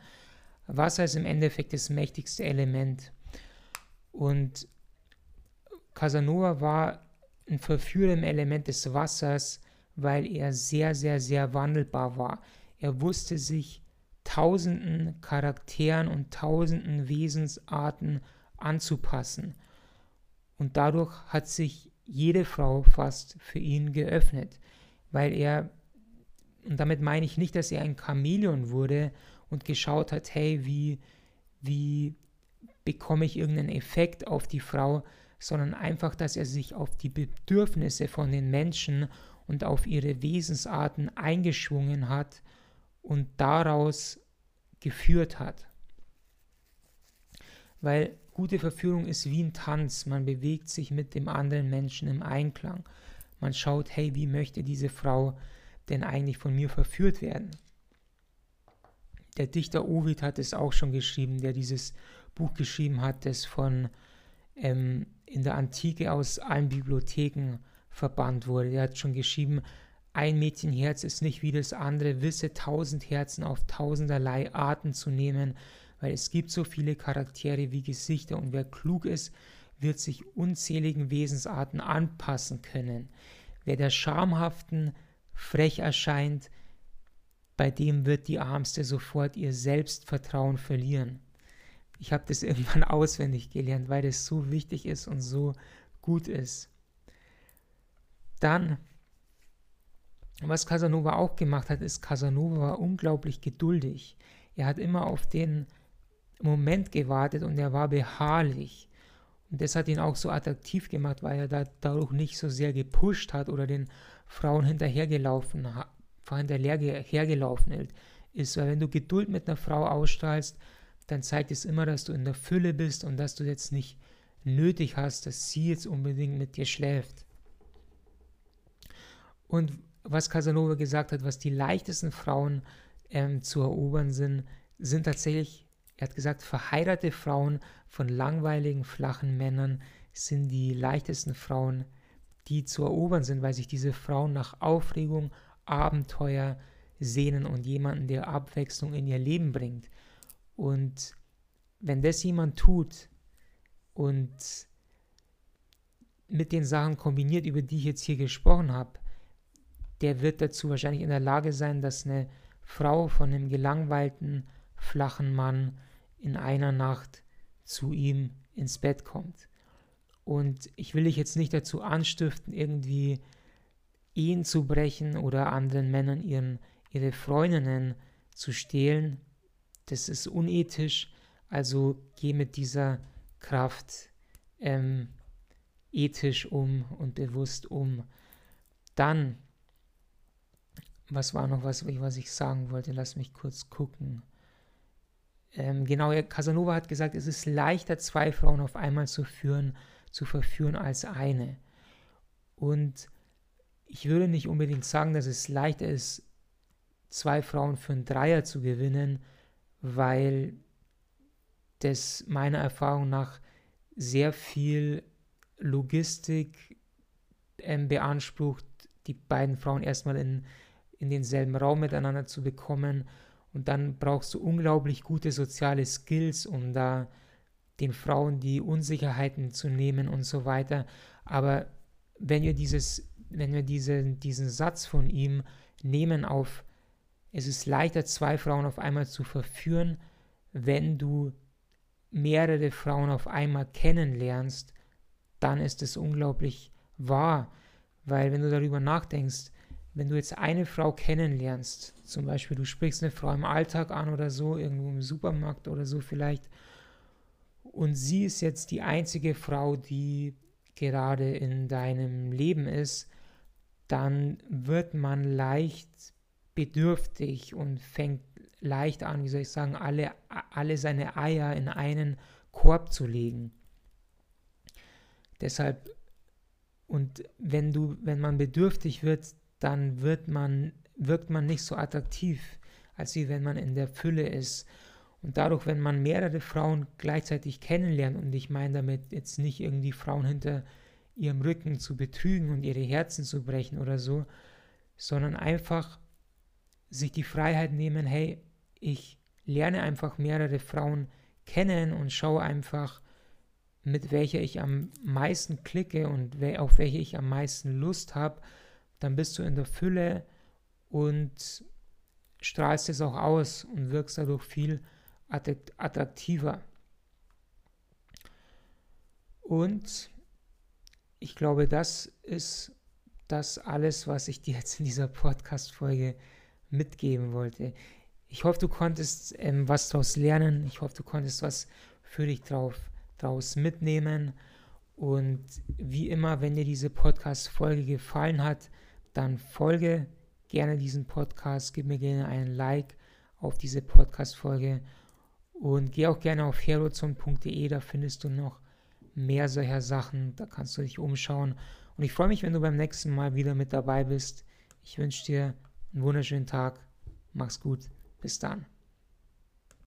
Wasser 0.66 1.04
ist 1.04 1.16
im 1.16 1.26
Endeffekt 1.26 1.72
das 1.72 1.90
mächtigste 1.90 2.44
Element. 2.44 3.12
Und 4.12 4.68
Casanova 5.94 6.60
war 6.60 7.06
ein 7.48 7.58
Verführer 7.58 8.12
im 8.12 8.22
Element 8.22 8.68
des 8.68 8.92
Wassers, 8.92 9.60
weil 9.96 10.26
er 10.26 10.52
sehr, 10.52 10.94
sehr, 10.94 11.20
sehr 11.20 11.52
wandelbar 11.54 12.16
war. 12.16 12.42
Er 12.78 13.00
wusste 13.00 13.38
sich 13.38 13.82
tausenden 14.24 15.20
Charakteren 15.20 16.08
und 16.08 16.32
tausenden 16.32 17.08
Wesensarten 17.08 18.20
anzupassen. 18.56 19.54
Und 20.58 20.76
dadurch 20.76 21.12
hat 21.26 21.48
sich 21.48 21.90
jede 22.04 22.44
Frau 22.44 22.82
fast 22.82 23.36
für 23.40 23.58
ihn 23.58 23.92
geöffnet, 23.92 24.60
weil 25.10 25.32
er, 25.32 25.70
und 26.64 26.78
damit 26.78 27.00
meine 27.00 27.26
ich 27.26 27.38
nicht, 27.38 27.54
dass 27.54 27.72
er 27.72 27.82
ein 27.82 27.96
Chamäleon 27.96 28.70
wurde 28.70 29.12
und 29.50 29.64
geschaut 29.64 30.12
hat, 30.12 30.34
hey, 30.34 30.64
wie, 30.64 31.00
wie 31.60 32.14
bekomme 32.84 33.24
ich 33.24 33.36
irgendeinen 33.36 33.68
Effekt 33.68 34.26
auf 34.26 34.46
die 34.46 34.60
Frau, 34.60 35.04
sondern 35.38 35.74
einfach, 35.74 36.14
dass 36.14 36.36
er 36.36 36.46
sich 36.46 36.74
auf 36.74 36.96
die 36.96 37.08
Bedürfnisse 37.08 38.08
von 38.08 38.30
den 38.30 38.50
Menschen 38.50 39.08
und 39.46 39.64
auf 39.64 39.86
ihre 39.86 40.22
Wesensarten 40.22 41.16
eingeschwungen 41.16 42.08
hat 42.08 42.42
und 43.02 43.28
daraus 43.36 44.20
geführt 44.80 45.38
hat. 45.38 45.66
Weil 47.80 48.16
gute 48.30 48.58
Verführung 48.58 49.06
ist 49.06 49.26
wie 49.26 49.42
ein 49.42 49.52
Tanz, 49.52 50.06
man 50.06 50.24
bewegt 50.24 50.68
sich 50.68 50.90
mit 50.90 51.14
dem 51.14 51.28
anderen 51.28 51.68
Menschen 51.68 52.08
im 52.08 52.22
Einklang. 52.22 52.84
Man 53.40 53.52
schaut, 53.52 53.94
hey, 53.96 54.14
wie 54.14 54.28
möchte 54.28 54.62
diese 54.62 54.88
Frau 54.88 55.36
denn 55.88 56.04
eigentlich 56.04 56.38
von 56.38 56.54
mir 56.54 56.68
verführt 56.68 57.20
werden? 57.20 57.50
Der 59.36 59.48
Dichter 59.48 59.88
Ovid 59.88 60.22
hat 60.22 60.38
es 60.38 60.54
auch 60.54 60.72
schon 60.72 60.92
geschrieben, 60.92 61.40
der 61.40 61.52
dieses 61.52 61.94
Buch 62.34 62.54
geschrieben 62.54 63.00
hat, 63.00 63.26
das 63.26 63.44
von 63.44 63.88
ähm, 64.56 65.06
in 65.26 65.42
der 65.42 65.56
Antike 65.56 66.12
aus 66.12 66.38
allen 66.38 66.68
Bibliotheken 66.68 67.58
verbannt 67.90 68.46
wurde. 68.46 68.70
Er 68.70 68.82
hat 68.82 68.98
schon 68.98 69.14
geschrieben, 69.14 69.62
ein 70.12 70.38
Mädchenherz 70.38 71.04
ist 71.04 71.22
nicht 71.22 71.42
wie 71.42 71.52
das 71.52 71.72
andere, 71.72 72.20
wisse 72.20 72.52
tausend 72.52 73.08
Herzen 73.08 73.44
auf 73.44 73.64
tausenderlei 73.66 74.52
Arten 74.54 74.92
zu 74.92 75.10
nehmen, 75.10 75.56
weil 76.00 76.12
es 76.12 76.30
gibt 76.30 76.50
so 76.50 76.64
viele 76.64 76.96
Charaktere 76.96 77.72
wie 77.72 77.82
Gesichter 77.82 78.36
und 78.36 78.52
wer 78.52 78.64
klug 78.64 79.06
ist, 79.06 79.32
wird 79.78 79.98
sich 79.98 80.36
unzähligen 80.36 81.10
Wesensarten 81.10 81.80
anpassen 81.80 82.60
können. 82.60 83.08
Wer 83.64 83.76
der 83.76 83.90
Schamhaften 83.90 84.92
frech 85.32 85.78
erscheint, 85.78 86.50
bei 87.56 87.70
dem 87.70 88.04
wird 88.04 88.28
die 88.28 88.38
Armste 88.38 88.84
sofort 88.84 89.36
ihr 89.36 89.52
Selbstvertrauen 89.52 90.58
verlieren. 90.58 91.20
Ich 92.02 92.12
habe 92.12 92.24
das 92.26 92.42
irgendwann 92.42 92.82
auswendig 92.82 93.50
gelernt, 93.50 93.88
weil 93.88 94.02
das 94.02 94.26
so 94.26 94.50
wichtig 94.50 94.86
ist 94.86 95.06
und 95.06 95.20
so 95.20 95.54
gut 96.02 96.26
ist. 96.26 96.68
Dann, 98.40 98.78
was 100.42 100.66
Casanova 100.66 101.14
auch 101.14 101.36
gemacht 101.36 101.70
hat, 101.70 101.80
ist, 101.80 102.02
Casanova 102.02 102.58
war 102.60 102.78
unglaublich 102.80 103.40
geduldig. 103.40 104.16
Er 104.56 104.66
hat 104.66 104.78
immer 104.78 105.06
auf 105.06 105.28
den 105.28 105.66
Moment 106.42 106.90
gewartet 106.90 107.44
und 107.44 107.56
er 107.56 107.72
war 107.72 107.86
beharrlich. 107.86 108.88
Und 109.52 109.60
das 109.60 109.76
hat 109.76 109.86
ihn 109.86 110.00
auch 110.00 110.16
so 110.16 110.28
attraktiv 110.28 110.88
gemacht, 110.88 111.22
weil 111.22 111.38
er 111.38 111.48
da 111.48 111.64
dadurch 111.80 112.10
nicht 112.10 112.36
so 112.36 112.48
sehr 112.48 112.72
gepusht 112.72 113.32
hat 113.32 113.48
oder 113.48 113.68
den 113.68 113.88
Frauen 114.26 114.64
hinterhergelaufen, 114.64 115.68
hinterhergelaufen 116.28 117.88
ist. 118.32 118.56
Weil 118.56 118.70
wenn 118.70 118.80
du 118.80 118.88
Geduld 118.88 119.28
mit 119.28 119.46
einer 119.46 119.56
Frau 119.56 119.86
ausstrahlst, 119.86 120.58
dann 121.12 121.22
zeigt 121.22 121.50
es 121.50 121.64
immer, 121.64 121.86
dass 121.86 122.04
du 122.04 122.12
in 122.12 122.24
der 122.24 122.34
Fülle 122.34 122.72
bist 122.72 123.04
und 123.04 123.16
dass 123.16 123.34
du 123.34 123.44
jetzt 123.44 123.70
nicht 123.70 123.98
nötig 124.44 124.96
hast, 124.96 125.26
dass 125.26 125.50
sie 125.50 125.68
jetzt 125.68 125.86
unbedingt 125.86 126.38
mit 126.38 126.56
dir 126.56 126.64
schläft. 126.64 127.26
Und 129.46 129.78
was 130.04 130.30
Casanova 130.30 130.74
gesagt 130.74 131.12
hat, 131.12 131.22
was 131.22 131.38
die 131.38 131.50
leichtesten 131.50 132.10
Frauen 132.10 132.62
ähm, 133.10 133.42
zu 133.42 133.60
erobern 133.60 134.10
sind, 134.10 134.44
sind 134.78 135.04
tatsächlich, 135.04 135.68
er 135.98 136.08
hat 136.08 136.16
gesagt, 136.16 136.42
verheiratete 136.42 137.12
Frauen 137.12 137.60
von 137.86 138.08
langweiligen, 138.08 138.84
flachen 138.84 139.36
Männern 139.36 139.82
sind 140.12 140.48
die 140.48 140.72
leichtesten 140.72 141.34
Frauen, 141.34 141.84
die 142.48 142.64
zu 142.64 142.84
erobern 142.84 143.22
sind, 143.22 143.42
weil 143.42 143.54
sich 143.54 143.68
diese 143.68 143.92
Frauen 143.92 144.32
nach 144.32 144.60
Aufregung, 144.60 145.30
Abenteuer 145.66 146.58
sehnen 146.98 147.46
und 147.46 147.66
jemanden, 147.66 148.08
der 148.08 148.28
Abwechslung 148.28 148.94
in 148.94 149.06
ihr 149.06 149.18
Leben 149.18 149.52
bringt. 149.52 149.88
Und 150.62 151.16
wenn 151.80 152.02
das 152.02 152.22
jemand 152.22 152.56
tut 152.56 153.08
und 153.94 154.32
mit 156.28 156.52
den 156.52 156.64
Sachen 156.64 156.96
kombiniert, 156.96 157.46
über 157.46 157.62
die 157.62 157.78
ich 157.78 157.84
jetzt 157.84 158.04
hier 158.04 158.14
gesprochen 158.14 158.70
habe, 158.70 159.00
der 160.02 160.20
wird 160.20 160.40
dazu 160.40 160.70
wahrscheinlich 160.70 161.02
in 161.02 161.08
der 161.08 161.18
Lage 161.18 161.52
sein, 161.52 161.82
dass 161.82 162.06
eine 162.06 162.28
Frau 162.60 163.08
von 163.08 163.32
einem 163.32 163.48
gelangweilten, 163.48 164.46
flachen 164.76 165.34
Mann 165.34 165.80
in 166.20 166.36
einer 166.36 166.70
Nacht 166.70 167.24
zu 167.64 167.92
ihm 167.92 168.30
ins 168.54 168.78
Bett 168.78 169.04
kommt. 169.04 169.48
Und 170.22 170.70
ich 170.76 170.94
will 170.94 171.04
dich 171.04 171.16
jetzt 171.16 171.36
nicht 171.36 171.52
dazu 171.52 171.82
anstiften, 171.82 172.52
irgendwie 172.52 173.20
Ehen 174.14 174.44
zu 174.44 174.64
brechen 174.68 175.16
oder 175.16 175.52
anderen 175.52 175.90
Männern 175.90 176.22
ihren, 176.22 176.60
ihre 176.92 177.10
Freundinnen 177.10 177.96
zu 178.30 178.52
stehlen, 178.52 179.20
das 179.86 180.08
ist 180.08 180.26
unethisch, 180.26 181.12
also 181.48 182.00
geh 182.16 182.32
mit 182.32 182.56
dieser 182.56 183.00
Kraft 183.40 184.10
ähm, 184.60 185.08
ethisch 185.92 186.46
um 186.46 186.84
und 186.98 187.14
bewusst 187.14 187.70
um. 187.70 188.04
Dann, 188.94 189.38
was 191.10 191.34
war 191.34 191.46
noch 191.46 191.62
was, 191.62 191.86
was 191.86 192.16
ich 192.16 192.32
sagen 192.32 192.70
wollte? 192.70 192.92
Lass 192.92 193.16
mich 193.16 193.32
kurz 193.32 193.68
gucken. 193.68 194.22
Ähm, 195.54 195.84
genau, 195.84 196.10
Casanova 196.22 196.74
hat 196.74 196.88
gesagt, 196.88 197.14
es 197.14 197.26
ist 197.26 197.44
leichter, 197.44 197.98
zwei 197.98 198.32
Frauen 198.32 198.60
auf 198.60 198.76
einmal 198.76 199.06
zu 199.06 199.24
führen, 199.24 199.76
zu 200.10 200.24
verführen 200.24 200.76
als 200.76 201.04
eine. 201.04 201.56
Und 202.56 203.08
ich 203.86 204.08
würde 204.08 204.28
nicht 204.28 204.48
unbedingt 204.48 204.84
sagen, 204.84 205.12
dass 205.12 205.26
es 205.26 205.48
leichter 205.48 205.88
ist, 205.88 206.22
zwei 207.10 207.42
Frauen 207.42 207.76
für 207.76 207.92
einen 207.92 208.06
Dreier 208.06 208.44
zu 208.44 208.62
gewinnen, 208.62 209.22
weil 209.82 210.54
das 211.80 212.24
meiner 212.28 212.58
Erfahrung 212.58 213.08
nach 213.08 213.40
sehr 213.96 214.32
viel 214.32 215.02
Logistik 215.58 216.78
ähm, 217.58 217.88
beansprucht, 217.88 218.64
die 219.06 219.14
beiden 219.14 219.56
Frauen 219.56 219.82
erstmal 219.82 220.16
in, 220.16 220.44
in 220.98 221.10
denselben 221.10 221.56
Raum 221.56 221.80
miteinander 221.80 222.26
zu 222.26 222.42
bekommen. 222.42 223.08
Und 223.52 223.68
dann 223.68 223.98
brauchst 223.98 224.32
du 224.34 224.40
unglaublich 224.40 225.02
gute 225.02 225.32
soziale 225.32 225.84
Skills, 225.84 226.46
um 226.46 226.72
da 226.72 227.08
den 227.80 227.92
Frauen 227.92 228.40
die 228.40 228.60
Unsicherheiten 228.60 229.50
zu 229.50 229.68
nehmen 229.68 230.08
und 230.08 230.22
so 230.22 230.44
weiter. 230.44 230.86
Aber 231.24 231.66
wenn 232.18 232.44
wir 232.44 232.54
dieses, 232.54 233.08
wenn 233.28 233.52
wir 233.52 233.62
diese, 233.62 234.04
diesen 234.04 234.48
Satz 234.48 234.86
von 234.86 235.10
ihm 235.10 235.42
nehmen 235.82 236.24
auf 236.24 236.64
es 237.32 237.46
ist 237.46 237.66
leichter, 237.66 238.04
zwei 238.04 238.36
Frauen 238.36 238.66
auf 238.66 238.78
einmal 238.78 239.06
zu 239.06 239.24
verführen, 239.24 239.98
wenn 240.52 240.98
du 240.98 241.32
mehrere 242.10 242.70
Frauen 242.70 243.10
auf 243.10 243.26
einmal 243.26 243.66
kennenlernst, 243.66 244.74
dann 245.40 245.58
ist 245.58 245.82
es 245.82 245.96
unglaublich 245.96 246.70
wahr. 246.98 247.50
Weil 248.04 248.32
wenn 248.32 248.42
du 248.42 248.50
darüber 248.50 248.80
nachdenkst, 248.80 249.50
wenn 249.94 250.08
du 250.08 250.16
jetzt 250.16 250.36
eine 250.36 250.66
Frau 250.66 250.92
kennenlernst, 250.92 251.94
zum 252.06 252.26
Beispiel 252.26 252.56
du 252.56 252.64
sprichst 252.64 253.02
eine 253.02 253.10
Frau 253.10 253.32
im 253.32 253.44
Alltag 253.44 253.90
an 253.90 254.12
oder 254.12 254.30
so, 254.30 254.56
irgendwo 254.56 254.90
im 254.90 255.02
Supermarkt 255.02 255.68
oder 255.68 255.86
so 255.86 256.00
vielleicht, 256.00 256.48
und 257.62 257.94
sie 257.94 258.24
ist 258.24 258.42
jetzt 258.42 258.70
die 258.70 258.82
einzige 258.82 259.34
Frau, 259.34 259.76
die 259.76 260.34
gerade 260.74 261.34
in 261.34 261.68
deinem 261.68 262.32
Leben 262.32 262.66
ist, 262.66 263.08
dann 263.88 264.38
wird 264.48 264.94
man 264.94 265.24
leicht 265.24 266.12
bedürftig 266.54 267.54
und 267.54 267.78
fängt 267.80 268.22
leicht 268.60 269.02
an, 269.02 269.24
wie 269.24 269.28
soll 269.28 269.40
ich 269.42 269.50
sagen, 269.50 269.74
alle, 269.74 270.12
alle 270.50 270.76
seine 270.76 271.16
Eier 271.16 271.54
in 271.54 271.68
einen 271.68 272.16
Korb 272.52 272.92
zu 272.92 273.06
legen. 273.06 273.52
Deshalb, 275.40 275.90
und 276.86 277.24
wenn 277.38 277.72
du, 277.72 277.96
wenn 278.02 278.20
man 278.20 278.38
bedürftig 278.38 279.02
wird, 279.02 279.34
dann 279.58 280.00
wird 280.00 280.28
man, 280.28 280.72
wirkt 280.96 281.30
man 281.30 281.46
nicht 281.46 281.62
so 281.62 281.74
attraktiv, 281.76 282.58
als 282.94 283.14
wie 283.14 283.28
wenn 283.28 283.42
man 283.42 283.56
in 283.56 283.74
der 283.74 283.88
Fülle 283.88 284.28
ist. 284.28 284.68
Und 285.22 285.36
dadurch, 285.36 285.66
wenn 285.66 285.80
man 285.80 286.02
mehrere 286.02 286.40
Frauen 286.40 286.86
gleichzeitig 286.98 287.60
kennenlernt, 287.60 288.16
und 288.16 288.32
ich 288.32 288.50
meine 288.50 288.74
damit 288.74 289.12
jetzt 289.12 289.38
nicht 289.38 289.60
irgendwie 289.60 289.92
Frauen 289.92 290.24
hinter 290.24 290.64
ihrem 291.16 291.40
Rücken 291.40 291.78
zu 291.78 291.96
betrügen 291.96 292.50
und 292.50 292.62
ihre 292.62 292.80
Herzen 292.80 293.24
zu 293.24 293.42
brechen 293.42 293.78
oder 293.78 293.98
so, 293.98 294.26
sondern 294.96 295.36
einfach 295.36 295.98
sich 296.92 297.10
die 297.10 297.22
Freiheit 297.22 297.72
nehmen, 297.72 298.06
hey, 298.06 298.42
ich 298.78 299.18
lerne 299.44 299.82
einfach 299.82 300.18
mehrere 300.18 300.58
Frauen 300.58 301.08
kennen 301.46 301.92
und 301.92 302.12
schaue 302.12 302.42
einfach, 302.42 303.00
mit 303.82 304.12
welcher 304.12 304.40
ich 304.40 304.60
am 304.60 304.90
meisten 305.02 305.64
klicke 305.64 306.08
und 306.08 306.36
auf 306.58 306.78
welche 306.78 306.98
ich 306.98 307.18
am 307.18 307.28
meisten 307.28 307.80
Lust 307.80 308.14
habe, 308.14 308.40
dann 309.00 309.16
bist 309.16 309.38
du 309.38 309.42
in 309.42 309.56
der 309.56 309.64
Fülle 309.64 310.24
und 310.88 311.64
strahlst 312.40 312.88
es 312.88 313.00
auch 313.00 313.16
aus 313.16 313.64
und 313.64 313.90
wirkst 313.90 314.18
dadurch 314.18 314.44
viel 314.44 314.82
attraktiver. 315.28 316.62
Und 319.40 320.10
ich 321.18 321.34
glaube, 321.34 321.66
das 321.66 322.06
ist 322.22 322.72
das 323.28 323.58
alles, 323.58 324.06
was 324.06 324.28
ich 324.28 324.42
dir 324.42 324.54
jetzt 324.54 324.78
in 324.78 324.84
dieser 324.84 325.08
Podcast-Folge 325.08 326.16
mitgeben 326.72 327.32
wollte. 327.32 327.72
Ich 328.28 328.44
hoffe, 328.44 328.58
du 328.58 328.68
konntest 328.68 329.34
ähm, 329.38 329.68
was 329.68 329.88
daraus 329.90 330.16
lernen. 330.16 330.64
Ich 330.66 330.80
hoffe, 330.80 330.94
du 330.96 331.02
konntest 331.02 331.42
was 331.42 331.68
für 332.02 332.26
dich 332.26 332.42
drauf, 332.42 332.74
draus 333.18 333.56
mitnehmen. 333.56 334.32
Und 334.96 335.44
wie 335.78 336.10
immer, 336.10 336.40
wenn 336.40 336.54
dir 336.54 336.64
diese 336.64 336.90
Podcast-Folge 336.90 337.84
gefallen 337.84 338.42
hat, 338.42 338.70
dann 339.12 339.38
folge 339.38 340.06
gerne 340.48 340.76
diesen 340.76 341.06
Podcast, 341.06 341.74
gib 341.74 341.86
mir 341.86 341.98
gerne 341.98 342.26
einen 342.26 342.54
Like 342.54 342.96
auf 343.38 343.58
diese 343.58 343.82
Podcast-Folge 343.82 344.80
und 345.52 345.92
geh 345.92 346.06
auch 346.06 346.20
gerne 346.20 346.44
auf 346.44 346.66
herozon.de, 346.66 347.68
da 347.68 347.80
findest 347.80 348.24
du 348.24 348.28
noch 348.28 348.60
mehr 349.14 349.48
solcher 349.48 349.80
Sachen, 349.80 350.34
da 350.36 350.46
kannst 350.46 350.76
du 350.76 350.82
dich 350.82 350.98
umschauen. 350.98 351.54
Und 351.96 352.04
ich 352.04 352.12
freue 352.12 352.28
mich, 352.28 352.42
wenn 352.42 352.52
du 352.52 352.60
beim 352.60 352.76
nächsten 352.76 353.14
Mal 353.14 353.34
wieder 353.34 353.54
mit 353.54 353.72
dabei 353.72 354.04
bist. 354.04 354.44
Ich 354.82 354.98
wünsche 354.98 355.24
dir 355.24 355.54
einen 355.92 356.02
wunderschönen 356.02 356.46
Tag. 356.46 356.80
Mach's 357.32 357.60
gut. 357.60 357.88
Bis 358.20 358.38
dann. 358.38 358.66